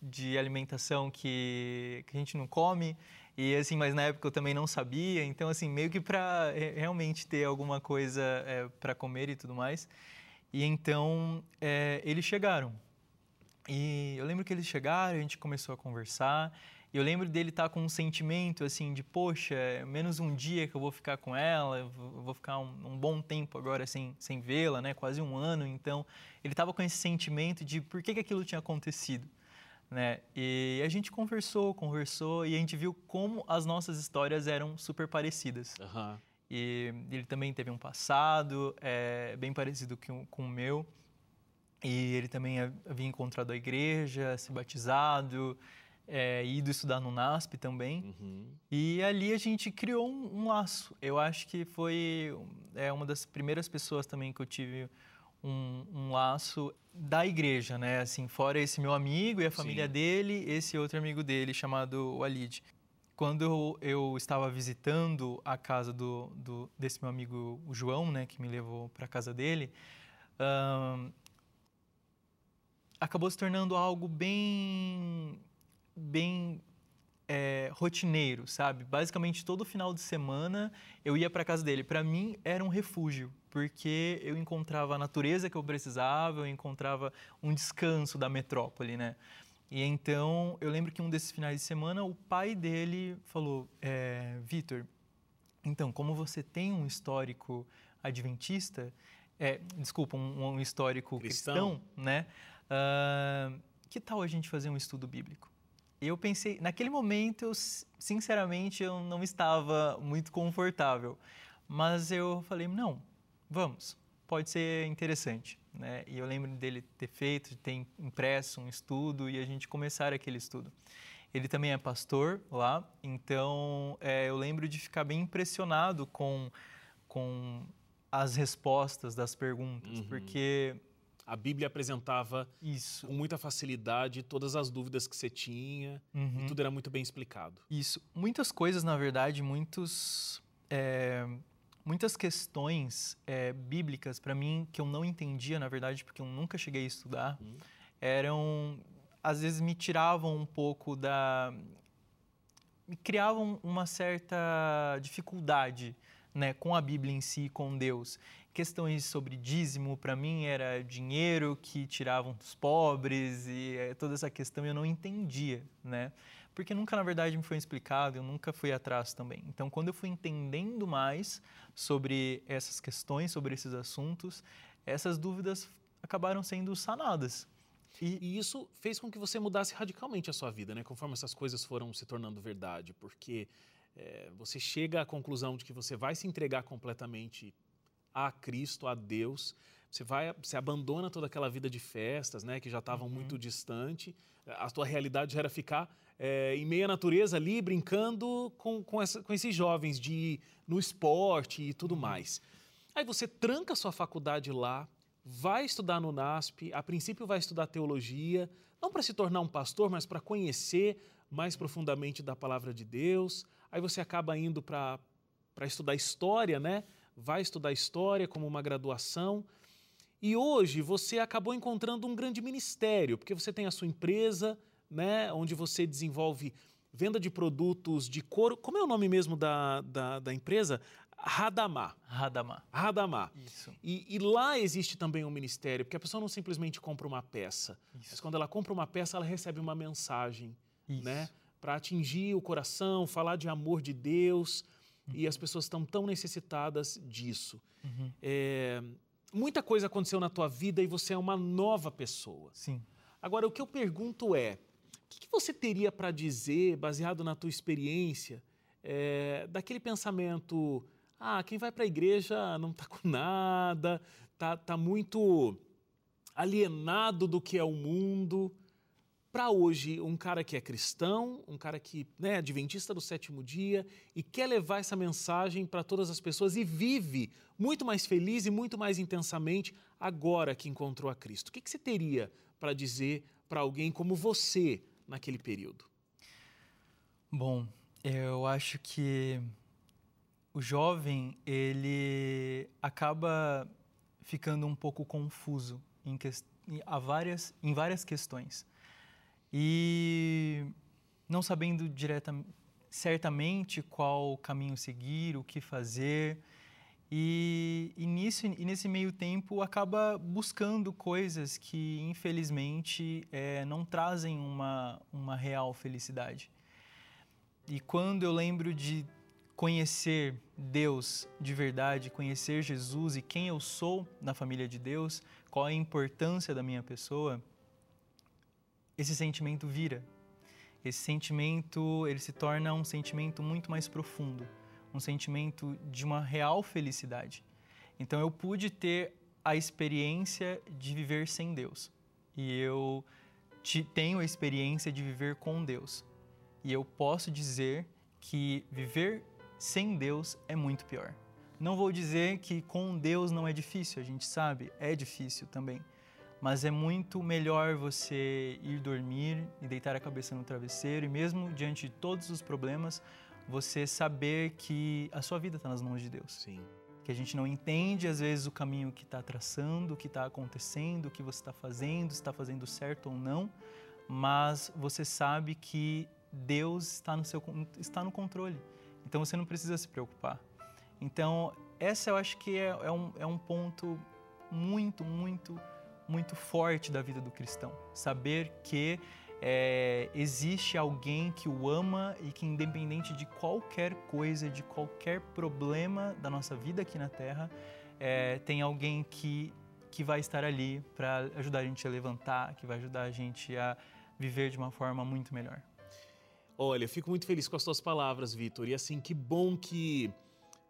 de 0.00 0.38
alimentação 0.38 1.10
que, 1.10 2.04
que 2.06 2.16
a 2.16 2.18
gente 2.18 2.36
não 2.36 2.46
come. 2.46 2.96
E 3.36 3.56
assim, 3.56 3.76
mas 3.76 3.94
na 3.94 4.02
época 4.02 4.28
eu 4.28 4.32
também 4.32 4.52
não 4.52 4.66
sabia, 4.66 5.24
então 5.24 5.48
assim, 5.48 5.68
meio 5.68 5.88
que 5.88 6.00
para 6.00 6.52
realmente 6.76 7.26
ter 7.26 7.44
alguma 7.44 7.80
coisa 7.80 8.22
é, 8.46 8.68
para 8.78 8.94
comer 8.94 9.30
e 9.30 9.36
tudo 9.36 9.54
mais. 9.54 9.88
E 10.52 10.62
então 10.64 11.42
é, 11.60 12.02
eles 12.04 12.24
chegaram. 12.24 12.72
E 13.68 14.16
eu 14.18 14.26
lembro 14.26 14.44
que 14.44 14.52
eles 14.52 14.66
chegaram, 14.66 15.18
a 15.18 15.20
gente 15.20 15.38
começou 15.38 15.72
a 15.72 15.78
conversar. 15.78 16.52
E 16.92 16.98
eu 16.98 17.02
lembro 17.02 17.26
dele 17.26 17.48
estar 17.48 17.64
tá 17.64 17.68
com 17.70 17.82
um 17.82 17.88
sentimento 17.88 18.64
assim 18.64 18.92
de, 18.92 19.02
poxa, 19.02 19.56
menos 19.86 20.20
um 20.20 20.34
dia 20.34 20.68
que 20.68 20.74
eu 20.74 20.80
vou 20.80 20.92
ficar 20.92 21.16
com 21.16 21.34
ela, 21.34 21.78
eu 21.78 21.88
vou 21.88 22.34
ficar 22.34 22.58
um, 22.58 22.68
um 22.84 22.98
bom 22.98 23.22
tempo 23.22 23.56
agora 23.56 23.86
sem, 23.86 24.14
sem 24.18 24.40
vê-la, 24.40 24.82
né? 24.82 24.92
Quase 24.92 25.22
um 25.22 25.34
ano. 25.34 25.66
Então, 25.66 26.04
ele 26.44 26.52
estava 26.52 26.72
com 26.74 26.82
esse 26.82 26.96
sentimento 26.96 27.64
de 27.64 27.80
por 27.80 28.02
que, 28.02 28.12
que 28.12 28.20
aquilo 28.20 28.44
tinha 28.44 28.58
acontecido. 28.58 29.26
Né? 29.90 30.20
E 30.34 30.82
a 30.84 30.88
gente 30.88 31.10
conversou, 31.10 31.74
conversou 31.74 32.46
e 32.46 32.54
a 32.54 32.58
gente 32.58 32.76
viu 32.76 32.94
como 33.06 33.44
as 33.46 33.66
nossas 33.66 33.98
histórias 33.98 34.46
eram 34.46 34.76
super 34.76 35.08
parecidas. 35.08 35.74
Uhum. 35.80 36.18
E 36.50 36.92
ele 37.10 37.24
também 37.24 37.54
teve 37.54 37.70
um 37.70 37.78
passado 37.78 38.74
é, 38.80 39.34
bem 39.36 39.52
parecido 39.52 39.96
com, 39.96 40.26
com 40.26 40.44
o 40.44 40.48
meu. 40.48 40.86
E 41.82 42.14
ele 42.14 42.28
também 42.28 42.60
havia 42.60 43.06
encontrado 43.06 43.50
a 43.50 43.56
igreja, 43.56 44.36
se 44.36 44.52
batizado, 44.52 45.58
é, 46.14 46.44
ido 46.44 46.70
estudar 46.70 47.00
no 47.00 47.10
NASP 47.10 47.56
também. 47.56 48.14
Uhum. 48.20 48.44
E 48.70 49.02
ali 49.02 49.32
a 49.32 49.38
gente 49.38 49.70
criou 49.70 50.06
um, 50.06 50.42
um, 50.42 50.48
laço. 50.48 50.94
Eu 51.00 51.18
acho 51.18 51.48
que 51.48 51.64
foi 51.64 52.36
é, 52.74 52.92
uma 52.92 53.06
das 53.06 53.24
primeiras 53.24 53.66
pessoas 53.66 54.04
também 54.04 54.30
que 54.30 54.42
eu 54.42 54.44
tive 54.44 54.90
um, 55.42 55.86
um, 55.90 56.12
laço 56.12 56.70
da 56.92 57.26
igreja, 57.26 57.78
né? 57.78 58.00
Assim, 58.00 58.28
fora 58.28 58.60
esse 58.60 58.78
meu 58.78 58.92
amigo 58.92 59.40
e 59.40 59.46
a 59.46 59.50
família 59.50 59.86
Sim. 59.86 59.92
dele, 59.92 60.44
esse 60.46 60.76
outro 60.76 60.98
amigo 60.98 61.22
dele 61.22 61.54
chamado 61.54 62.18
Walid. 62.18 62.62
Quando 63.16 63.42
eu, 63.42 63.78
eu 63.80 64.14
estava 64.18 64.50
visitando 64.50 65.40
a 65.42 65.56
casa 65.56 65.94
do, 65.94 66.30
do, 66.36 66.70
desse 66.78 67.00
meu 67.00 67.08
amigo 67.08 67.58
o 67.66 67.72
João, 67.72 68.12
né, 68.12 68.26
que 68.26 68.42
me 68.42 68.48
levou 68.48 68.90
para 68.90 69.06
a 69.06 69.08
casa 69.08 69.32
dele, 69.32 69.72
um, 70.38 71.10
acabou 73.00 73.30
se 73.30 73.38
tornando 73.38 73.74
algo 73.74 74.06
bem 74.06 75.40
bem 75.96 76.60
é, 77.28 77.70
rotineiro, 77.74 78.46
sabe? 78.46 78.84
Basicamente 78.84 79.44
todo 79.44 79.64
final 79.64 79.94
de 79.94 80.00
semana 80.00 80.72
eu 81.04 81.16
ia 81.16 81.30
para 81.30 81.44
casa 81.44 81.64
dele. 81.64 81.82
Para 81.82 82.02
mim 82.02 82.36
era 82.44 82.62
um 82.64 82.68
refúgio, 82.68 83.32
porque 83.50 84.20
eu 84.22 84.36
encontrava 84.36 84.94
a 84.94 84.98
natureza 84.98 85.48
que 85.48 85.56
eu 85.56 85.64
precisava, 85.64 86.40
eu 86.40 86.46
encontrava 86.46 87.12
um 87.42 87.54
descanso 87.54 88.18
da 88.18 88.28
metrópole, 88.28 88.96
né? 88.96 89.16
E 89.70 89.82
então 89.82 90.58
eu 90.60 90.70
lembro 90.70 90.92
que 90.92 91.00
um 91.00 91.08
desses 91.08 91.30
finais 91.30 91.60
de 91.60 91.66
semana 91.66 92.04
o 92.04 92.14
pai 92.14 92.54
dele 92.54 93.16
falou: 93.24 93.68
é, 93.80 94.38
Vitor, 94.42 94.86
então 95.64 95.90
como 95.90 96.14
você 96.14 96.42
tem 96.42 96.72
um 96.72 96.86
histórico 96.86 97.66
adventista, 98.02 98.92
é, 99.38 99.60
desculpa, 99.76 100.16
um, 100.16 100.44
um 100.44 100.60
histórico 100.60 101.18
cristão, 101.18 101.76
cristão 101.78 102.04
né? 102.04 102.26
Uh, 102.66 103.60
que 103.88 104.00
tal 104.00 104.22
a 104.22 104.26
gente 104.26 104.48
fazer 104.48 104.70
um 104.70 104.76
estudo 104.76 105.06
bíblico? 105.06 105.51
Eu 106.04 106.18
pensei, 106.18 106.58
naquele 106.60 106.90
momento, 106.90 107.44
eu, 107.44 107.52
sinceramente, 107.96 108.82
eu 108.82 108.98
não 109.04 109.22
estava 109.22 109.96
muito 110.00 110.32
confortável, 110.32 111.16
mas 111.68 112.10
eu 112.10 112.42
falei, 112.48 112.66
não, 112.66 113.00
vamos, 113.48 113.96
pode 114.26 114.50
ser 114.50 114.84
interessante. 114.86 115.56
Né? 115.72 116.02
E 116.08 116.18
eu 116.18 116.26
lembro 116.26 116.50
dele 116.56 116.82
ter 116.98 117.06
feito, 117.06 117.50
de 117.50 117.56
ter 117.56 117.86
impresso 118.00 118.60
um 118.60 118.66
estudo 118.66 119.30
e 119.30 119.38
a 119.38 119.46
gente 119.46 119.68
começar 119.68 120.12
aquele 120.12 120.38
estudo. 120.38 120.72
Ele 121.32 121.46
também 121.46 121.70
é 121.70 121.78
pastor 121.78 122.40
lá, 122.50 122.84
então 123.00 123.96
é, 124.00 124.28
eu 124.28 124.36
lembro 124.36 124.68
de 124.68 124.80
ficar 124.80 125.04
bem 125.04 125.20
impressionado 125.20 126.04
com, 126.08 126.50
com 127.06 127.64
as 128.10 128.34
respostas 128.34 129.14
das 129.14 129.36
perguntas, 129.36 130.00
uhum. 130.00 130.08
porque 130.08 130.74
a 131.26 131.36
Bíblia 131.36 131.66
apresentava 131.66 132.48
Isso. 132.60 133.06
com 133.06 133.12
muita 133.12 133.38
facilidade 133.38 134.22
todas 134.22 134.56
as 134.56 134.70
dúvidas 134.70 135.06
que 135.06 135.16
você 135.16 135.30
tinha 135.30 136.02
uhum. 136.14 136.44
e 136.44 136.46
tudo 136.46 136.60
era 136.60 136.70
muito 136.70 136.90
bem 136.90 137.02
explicado. 137.02 137.60
Isso. 137.70 138.00
Muitas 138.14 138.50
coisas, 138.50 138.82
na 138.82 138.96
verdade, 138.96 139.42
muitos 139.42 140.42
é, 140.68 141.26
muitas 141.84 142.16
questões 142.16 143.16
é, 143.26 143.52
bíblicas 143.52 144.18
para 144.18 144.34
mim 144.34 144.66
que 144.72 144.80
eu 144.80 144.86
não 144.86 145.04
entendia, 145.04 145.58
na 145.58 145.68
verdade, 145.68 146.04
porque 146.04 146.20
eu 146.20 146.26
nunca 146.26 146.58
cheguei 146.58 146.84
a 146.84 146.86
estudar, 146.86 147.38
uhum. 147.40 147.56
eram 148.00 148.78
às 149.22 149.40
vezes 149.40 149.60
me 149.60 149.74
tiravam 149.74 150.36
um 150.36 150.46
pouco 150.46 150.96
da 150.96 151.54
me 152.86 152.96
criavam 152.96 153.60
uma 153.62 153.86
certa 153.86 154.98
dificuldade 155.00 155.96
né, 156.34 156.54
com 156.54 156.74
a 156.74 156.80
Bíblia 156.80 157.14
em 157.14 157.20
si, 157.20 157.48
com 157.48 157.76
Deus. 157.76 158.18
Questões 158.52 159.04
sobre 159.04 159.36
dízimo, 159.36 159.96
para 159.96 160.14
mim, 160.14 160.44
era 160.44 160.82
dinheiro 160.82 161.58
que 161.60 161.86
tiravam 161.86 162.34
dos 162.34 162.54
pobres 162.54 163.46
e 163.46 163.76
é, 163.78 163.94
toda 163.94 164.14
essa 164.14 164.30
questão 164.30 164.64
eu 164.66 164.74
não 164.74 164.84
entendia, 164.84 165.62
né? 165.82 166.12
Porque 166.54 166.74
nunca, 166.74 166.94
na 166.96 167.02
verdade, 167.02 167.36
me 167.36 167.42
foi 167.42 167.56
explicado, 167.56 168.18
eu 168.18 168.22
nunca 168.22 168.52
fui 168.52 168.72
atrás 168.72 169.14
também. 169.14 169.42
Então, 169.48 169.70
quando 169.70 169.88
eu 169.88 169.94
fui 169.94 170.08
entendendo 170.10 170.86
mais 170.86 171.40
sobre 171.74 172.42
essas 172.46 172.78
questões, 172.78 173.32
sobre 173.32 173.54
esses 173.54 173.72
assuntos, 173.72 174.44
essas 174.84 175.16
dúvidas 175.16 175.70
acabaram 176.02 176.42
sendo 176.42 176.76
sanadas. 176.76 177.48
E, 178.00 178.18
e, 178.20 178.38
isso 178.38 178.68
fez 178.74 178.98
com 178.98 179.10
que 179.10 179.18
você 179.18 179.38
mudasse 179.38 179.74
radicalmente 179.74 180.28
a 180.28 180.32
sua 180.32 180.50
vida, 180.50 180.74
né? 180.74 180.82
Conforme 180.82 181.12
essas 181.14 181.32
coisas 181.34 181.64
foram 181.64 181.92
se 181.92 182.04
tornando 182.04 182.40
verdade, 182.40 182.92
porque 182.94 183.48
é, 183.96 184.30
você 184.36 184.58
chega 184.58 185.00
à 185.00 185.06
conclusão 185.06 185.56
de 185.56 185.64
que 185.64 185.72
você 185.72 185.96
vai 185.96 186.14
se 186.14 186.26
entregar 186.26 186.62
completamente 186.62 187.54
a 188.14 188.30
Cristo, 188.30 188.86
a 188.86 188.94
Deus. 188.94 189.54
Você 189.90 190.04
vai, 190.04 190.32
você 190.42 190.56
abandona 190.56 191.10
toda 191.10 191.26
aquela 191.26 191.50
vida 191.50 191.68
de 191.68 191.78
festas, 191.78 192.42
né, 192.42 192.60
que 192.60 192.70
já 192.70 192.78
estavam 192.78 193.06
uhum. 193.06 193.12
muito 193.12 193.38
distante. 193.38 194.14
A 194.46 194.70
tua 194.70 194.86
realidade 194.86 195.34
já 195.34 195.40
era 195.40 195.50
ficar 195.50 195.94
é, 196.18 196.56
em 196.56 196.64
meia 196.64 196.88
natureza 196.88 197.36
ali, 197.36 197.60
brincando 197.60 198.52
com, 198.56 198.82
com, 198.82 199.00
essa, 199.00 199.22
com, 199.22 199.32
esses 199.32 199.54
jovens 199.54 200.00
de 200.00 200.40
no 200.66 200.78
esporte 200.78 201.62
e 201.62 201.74
tudo 201.74 201.94
uhum. 201.94 202.00
mais. 202.00 202.40
Aí 202.94 203.04
você 203.04 203.26
tranca 203.26 203.72
a 203.72 203.76
sua 203.76 203.92
faculdade 203.92 204.50
lá, 204.50 204.88
vai 205.24 205.64
estudar 205.64 206.00
no 206.00 206.12
NASP, 206.12 206.72
a 206.72 206.82
princípio 206.82 207.26
vai 207.26 207.38
estudar 207.38 207.66
teologia, 207.66 208.50
não 208.80 208.90
para 208.90 209.02
se 209.02 209.14
tornar 209.14 209.40
um 209.40 209.48
pastor, 209.48 209.88
mas 209.88 210.04
para 210.04 210.20
conhecer 210.20 211.00
mais 211.30 211.56
profundamente 211.56 212.22
da 212.22 212.36
palavra 212.36 212.74
de 212.74 212.84
Deus. 212.84 213.46
Aí 213.72 213.80
você 213.80 214.02
acaba 214.02 214.36
indo 214.36 214.62
para 214.62 215.00
estudar 215.62 215.94
história, 215.94 216.60
né? 216.60 216.84
Vai 217.16 217.40
estudar 217.40 217.72
história 217.72 218.28
como 218.28 218.46
uma 218.46 218.60
graduação. 218.60 219.42
E 220.20 220.36
hoje 220.36 220.82
você 220.82 221.18
acabou 221.18 221.54
encontrando 221.54 222.06
um 222.06 222.14
grande 222.14 222.42
ministério, 222.42 223.16
porque 223.16 223.34
você 223.34 223.50
tem 223.50 223.64
a 223.64 223.70
sua 223.70 223.88
empresa, 223.88 224.58
né? 224.90 225.32
Onde 225.32 225.54
você 225.54 225.86
desenvolve 225.86 226.52
venda 226.92 227.18
de 227.18 227.30
produtos 227.30 228.10
de 228.10 228.20
couro. 228.20 228.58
Como 228.58 228.76
é 228.76 228.82
o 228.82 228.86
nome 228.86 229.08
mesmo 229.08 229.34
da, 229.34 229.80
da, 229.80 230.20
da 230.20 230.34
empresa? 230.34 230.78
Radamar. 231.16 231.96
Radamar. 232.02 232.62
Radamar. 232.70 233.32
Isso. 233.46 233.72
E, 233.82 234.04
e, 234.14 234.18
lá 234.18 234.58
existe 234.58 234.98
também 234.98 235.24
um 235.24 235.30
ministério, 235.30 235.84
porque 235.84 235.96
a 235.96 236.00
pessoa 236.00 236.20
não 236.20 236.28
simplesmente 236.28 236.80
compra 236.80 237.06
uma 237.06 237.22
peça, 237.22 237.78
Isso. 237.94 238.08
mas 238.10 238.20
quando 238.20 238.34
ela 238.34 238.48
compra 238.48 238.72
uma 238.72 238.86
peça, 238.86 239.16
ela 239.16 239.24
recebe 239.24 239.60
uma 239.60 239.74
mensagem, 239.74 240.54
Isso. 240.88 241.04
né? 241.04 241.28
Para 241.62 241.76
atingir 241.76 242.34
o 242.34 242.42
coração, 242.42 243.06
falar 243.06 243.36
de 243.36 243.48
amor 243.48 243.80
de 243.80 243.94
Deus. 243.94 244.62
Uhum. 245.08 245.14
E 245.14 245.26
as 245.26 245.38
pessoas 245.38 245.64
estão 245.64 245.86
tão 245.86 246.06
necessitadas 246.06 247.00
disso. 247.04 247.58
Uhum. 247.82 248.12
É, 248.20 248.82
muita 249.32 249.62
coisa 249.62 249.86
aconteceu 249.86 250.20
na 250.20 250.28
tua 250.28 250.48
vida 250.48 250.82
e 250.82 250.86
você 250.86 251.14
é 251.14 251.18
uma 251.18 251.36
nova 251.36 251.90
pessoa. 251.90 252.50
Sim. 252.52 252.82
Agora, 253.22 253.46
o 253.46 253.50
que 253.50 253.62
eu 253.62 253.66
pergunto 253.66 254.36
é, 254.36 254.58
o 254.92 255.08
que, 255.08 255.20
que 255.20 255.28
você 255.30 255.54
teria 255.54 255.90
para 255.90 256.10
dizer, 256.10 256.76
baseado 256.76 257.24
na 257.24 257.34
tua 257.34 257.48
experiência, 257.48 258.42
é, 258.82 259.46
daquele 259.48 259.80
pensamento 259.80 260.84
ah, 261.24 261.40
quem 261.44 261.56
vai 261.56 261.70
para 261.70 261.84
a 261.84 261.86
igreja 261.86 262.58
não 262.58 262.72
está 262.72 262.84
com 262.84 263.08
nada, 263.08 264.02
está 264.32 264.56
tá 264.56 264.76
muito 264.76 265.56
alienado 266.34 267.28
do 267.28 267.40
que 267.40 267.56
é 267.56 267.62
o 267.62 267.70
mundo. 267.70 268.52
Para 269.32 269.50
hoje, 269.50 269.98
um 269.98 270.14
cara 270.14 270.44
que 270.44 270.58
é 270.58 270.60
cristão, 270.60 271.42
um 271.48 271.56
cara 271.56 271.80
que 271.80 272.06
né, 272.18 272.34
é 272.34 272.36
adventista 272.36 272.92
do 272.92 273.00
sétimo 273.00 273.42
dia 273.42 273.86
e 274.14 274.22
quer 274.22 274.46
levar 274.46 274.80
essa 274.80 274.94
mensagem 274.94 275.64
para 275.64 275.82
todas 275.82 276.10
as 276.10 276.20
pessoas 276.20 276.54
e 276.54 276.62
vive 276.62 277.32
muito 277.58 277.82
mais 277.82 278.04
feliz 278.04 278.44
e 278.44 278.50
muito 278.50 278.76
mais 278.76 278.98
intensamente 278.98 279.74
agora 279.98 280.54
que 280.54 280.68
encontrou 280.68 281.10
a 281.10 281.14
Cristo. 281.14 281.48
O 281.48 281.52
que, 281.52 281.62
que 281.62 281.70
você 281.70 281.78
teria 281.78 282.30
para 282.60 282.74
dizer 282.74 283.24
para 283.48 283.60
alguém 283.60 283.90
como 283.90 284.14
você 284.14 284.82
naquele 285.08 285.38
período? 285.38 285.86
Bom, 287.30 287.66
eu 288.04 288.44
acho 288.46 288.78
que 288.80 289.40
o 290.52 290.60
jovem 290.60 291.38
ele 291.46 292.68
acaba 292.82 293.66
ficando 294.20 294.66
um 294.66 294.74
pouco 294.74 295.06
confuso 295.06 295.82
em, 296.04 296.18
que, 296.18 296.28
em, 296.68 296.82
várias, 297.00 297.54
em 297.62 297.72
várias 297.72 298.04
questões 298.04 298.70
e 299.52 300.64
não 301.28 301.42
sabendo 301.42 301.88
direta, 301.88 302.34
certamente 302.88 303.82
qual 303.82 304.36
caminho 304.38 304.76
seguir, 304.76 305.36
o 305.36 305.44
que 305.44 305.60
fazer. 305.60 306.38
E, 307.10 307.92
e, 307.94 308.06
nisso, 308.06 308.46
e 308.46 308.64
nesse 308.64 308.88
meio 308.88 309.12
tempo 309.12 309.60
acaba 309.60 310.16
buscando 310.16 310.92
coisas 310.92 311.58
que, 311.58 312.00
infelizmente, 312.00 313.28
é, 313.30 313.64
não 313.66 313.84
trazem 313.84 314.38
uma, 314.38 315.00
uma 315.12 315.36
real 315.36 315.74
felicidade. 315.74 316.50
E 317.68 317.78
quando 317.80 318.22
eu 318.22 318.32
lembro 318.32 318.72
de 318.72 319.06
conhecer 319.54 320.34
Deus 320.56 321.28
de 321.40 321.54
verdade, 321.54 322.10
conhecer 322.10 322.62
Jesus 322.62 323.16
e 323.16 323.22
quem 323.22 323.48
eu 323.48 323.60
sou 323.60 324.08
na 324.20 324.32
família 324.32 324.66
de 324.66 324.78
Deus, 324.78 325.22
qual 325.50 325.66
a 325.66 325.72
importância 325.72 326.54
da 326.54 326.62
minha 326.62 326.82
pessoa, 326.82 327.42
esse 328.96 329.14
sentimento 329.14 329.66
vira. 329.66 330.02
Esse 330.84 330.98
sentimento, 330.98 332.06
ele 332.08 332.18
se 332.18 332.32
torna 332.32 332.74
um 332.74 332.84
sentimento 332.84 333.42
muito 333.42 333.70
mais 333.70 333.86
profundo, 333.86 334.46
um 334.92 334.98
sentimento 334.98 335.78
de 335.90 336.04
uma 336.04 336.20
real 336.20 336.62
felicidade. 336.62 337.44
Então 337.98 338.18
eu 338.18 338.30
pude 338.30 338.68
ter 338.68 339.14
a 339.44 339.54
experiência 339.54 340.60
de 340.78 340.94
viver 340.94 341.28
sem 341.28 341.54
Deus. 341.54 341.90
E 342.36 342.58
eu 342.60 343.04
tenho 343.94 344.18
a 344.18 344.24
experiência 344.24 344.90
de 344.90 345.02
viver 345.02 345.36
com 345.36 345.64
Deus. 345.64 346.04
E 346.64 346.72
eu 346.72 346.84
posso 346.84 347.30
dizer 347.30 347.86
que 348.20 348.64
viver 348.70 349.22
sem 349.58 349.96
Deus 349.96 350.36
é 350.48 350.56
muito 350.56 350.84
pior. 350.86 351.14
Não 351.60 351.76
vou 351.76 351.92
dizer 351.92 352.38
que 352.38 352.62
com 352.62 352.98
Deus 352.98 353.30
não 353.30 353.46
é 353.46 353.52
difícil, 353.52 354.02
a 354.02 354.04
gente 354.04 354.24
sabe, 354.24 354.72
é 354.80 354.96
difícil 354.96 355.46
também. 355.46 355.80
Mas 356.42 356.64
é 356.64 356.72
muito 356.72 357.22
melhor 357.22 357.76
você 357.76 358.58
ir 358.64 358.80
dormir 358.80 359.46
e 359.62 359.68
deitar 359.68 359.94
a 359.94 360.00
cabeça 360.00 360.34
no 360.34 360.42
travesseiro 360.42 361.06
e, 361.06 361.08
mesmo 361.08 361.52
diante 361.52 361.88
de 361.88 361.94
todos 361.94 362.30
os 362.30 362.42
problemas, 362.42 363.00
você 363.48 363.86
saber 363.86 364.50
que 364.58 365.08
a 365.12 365.22
sua 365.22 365.38
vida 365.38 365.56
está 365.56 365.68
nas 365.68 365.80
mãos 365.80 366.02
de 366.02 366.10
Deus. 366.10 366.32
Sim. 366.32 366.60
Que 367.04 367.12
a 367.12 367.14
gente 367.14 367.36
não 367.36 367.46
entende, 367.46 368.08
às 368.08 368.18
vezes, 368.18 368.44
o 368.46 368.50
caminho 368.50 368.90
que 368.90 369.04
está 369.04 369.22
traçando, 369.22 369.94
o 369.94 369.96
que 369.96 370.08
está 370.08 370.24
acontecendo, 370.26 371.06
o 371.06 371.10
que 371.12 371.22
você 371.22 371.40
está 371.40 371.52
fazendo, 371.52 372.10
se 372.10 372.16
está 372.16 372.32
fazendo 372.32 372.66
certo 372.66 373.08
ou 373.08 373.14
não, 373.16 373.48
mas 374.08 374.72
você 374.74 375.04
sabe 375.04 375.54
que 375.54 376.08
Deus 376.32 376.94
está 376.94 377.16
no, 377.16 377.24
seu, 377.24 377.40
está 377.78 378.02
no 378.02 378.10
controle. 378.10 378.60
Então 379.06 379.24
você 379.24 379.36
não 379.36 379.44
precisa 379.44 379.78
se 379.78 379.86
preocupar. 379.86 380.40
Então, 381.00 381.52
essa 381.78 382.10
eu 382.10 382.16
acho 382.16 382.36
que 382.38 382.56
é, 382.56 382.76
é, 382.82 382.90
um, 382.90 383.12
é 383.16 383.26
um 383.26 383.38
ponto 383.38 383.96
muito, 384.50 385.04
muito, 385.04 385.56
muito 386.12 386.36
forte 386.36 386.92
da 386.92 387.00
vida 387.00 387.20
do 387.20 387.30
cristão. 387.30 387.72
Saber 387.94 388.52
que 388.62 389.00
é, 389.40 390.10
existe 390.14 390.76
alguém 390.76 391.32
que 391.32 391.48
o 391.48 391.68
ama 391.68 392.14
e 392.20 392.30
que, 392.30 392.44
independente 392.46 393.12
de 393.14 393.26
qualquer 393.26 393.94
coisa, 394.14 394.48
de 394.48 394.62
qualquer 394.62 395.20
problema 395.38 396.14
da 396.20 396.30
nossa 396.30 396.54
vida 396.54 396.82
aqui 396.82 396.98
na 396.98 397.08
Terra, 397.08 397.50
é, 397.98 398.38
tem 398.40 398.60
alguém 398.60 399.02
que, 399.02 399.52
que 399.90 400.04
vai 400.04 400.20
estar 400.20 400.44
ali 400.44 400.84
para 400.96 401.30
ajudar 401.36 401.60
a 401.60 401.64
gente 401.64 401.86
a 401.86 401.90
levantar, 401.90 402.54
que 402.54 402.66
vai 402.66 402.76
ajudar 402.76 403.02
a 403.02 403.10
gente 403.10 403.56
a 403.56 403.76
viver 404.18 404.50
de 404.50 404.58
uma 404.58 404.70
forma 404.70 405.04
muito 405.04 405.34
melhor. 405.34 405.60
Olha, 406.56 406.86
fico 406.86 407.08
muito 407.10 407.26
feliz 407.26 407.48
com 407.48 407.56
as 407.56 407.64
tuas 407.64 407.80
palavras, 407.80 408.34
Vitor. 408.34 408.68
E 408.68 408.74
assim, 408.74 409.00
que 409.00 409.14
bom 409.14 409.56
que 409.56 410.12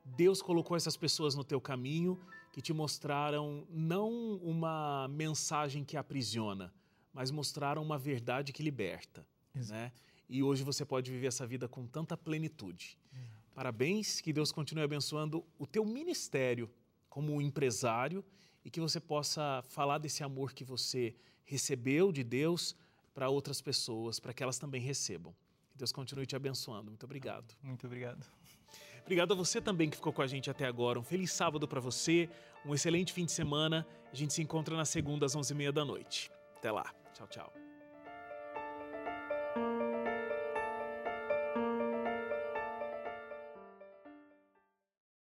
Deus 0.05 0.41
colocou 0.41 0.77
essas 0.77 0.97
pessoas 0.97 1.35
no 1.35 1.45
teu 1.45 1.61
caminho 1.61 2.19
que 2.53 2.61
te 2.61 2.73
mostraram 2.73 3.67
não 3.71 4.37
uma 4.37 5.09
mensagem 5.09 5.83
que 5.83 5.97
aprisiona, 5.97 6.73
mas 7.12 7.31
mostraram 7.31 7.83
uma 7.83 7.99
verdade 7.99 8.53
que 8.53 8.62
liberta. 8.62 9.27
Né? 9.55 9.91
E 10.29 10.43
hoje 10.43 10.62
você 10.62 10.85
pode 10.85 11.11
viver 11.11 11.29
essa 11.29 11.47
vida 11.47 11.67
com 11.67 11.87
tanta 11.87 12.17
plenitude. 12.17 12.99
Exato. 13.12 13.43
Parabéns, 13.55 14.21
que 14.21 14.33
Deus 14.33 14.53
continue 14.53 14.85
abençoando 14.85 15.45
o 15.59 15.67
teu 15.67 15.85
ministério 15.85 16.71
como 17.09 17.41
empresário 17.41 18.25
e 18.65 18.71
que 18.71 18.81
você 18.81 19.01
possa 19.01 19.62
falar 19.69 19.99
desse 19.99 20.23
amor 20.23 20.53
que 20.53 20.65
você 20.65 21.15
recebeu 21.45 22.12
de 22.12 22.23
Deus 22.23 22.77
para 23.15 23.29
outras 23.29 23.61
pessoas, 23.61 24.21
para 24.21 24.33
que 24.33 24.43
elas 24.43 24.59
também 24.59 24.81
recebam. 24.81 25.35
Que 25.71 25.79
Deus 25.79 25.93
continue 25.93 26.27
te 26.27 26.37
abençoando. 26.37 26.91
Muito 26.91 27.05
obrigado. 27.05 27.55
Muito 27.62 27.87
obrigado. 27.87 28.27
Obrigado 29.03 29.33
a 29.33 29.37
você 29.37 29.61
também 29.61 29.91
que 29.91 29.97
ficou 29.97 30.12
com 30.12 30.23
a 30.23 30.27
gente 30.27 30.51
até 30.51 30.65
agora. 30.65 30.99
Um 30.99 31.03
feliz 31.03 31.33
sábado 31.33 31.67
para 31.69 31.81
você, 31.81 32.29
um 32.65 32.75
excelente 32.75 33.12
fim 33.12 33.25
de 33.25 33.33
semana. 33.33 33.87
A 34.12 34.15
gente 34.15 34.33
se 34.33 34.43
encontra 34.43 34.77
na 34.77 34.85
segunda 34.85 35.27
às 35.27 35.37
11h30 35.37 35.73
da 35.73 35.85
noite. 35.85 36.31
Até 36.57 36.71
lá. 36.71 36.85
Tchau, 37.12 37.27
tchau. 37.27 37.62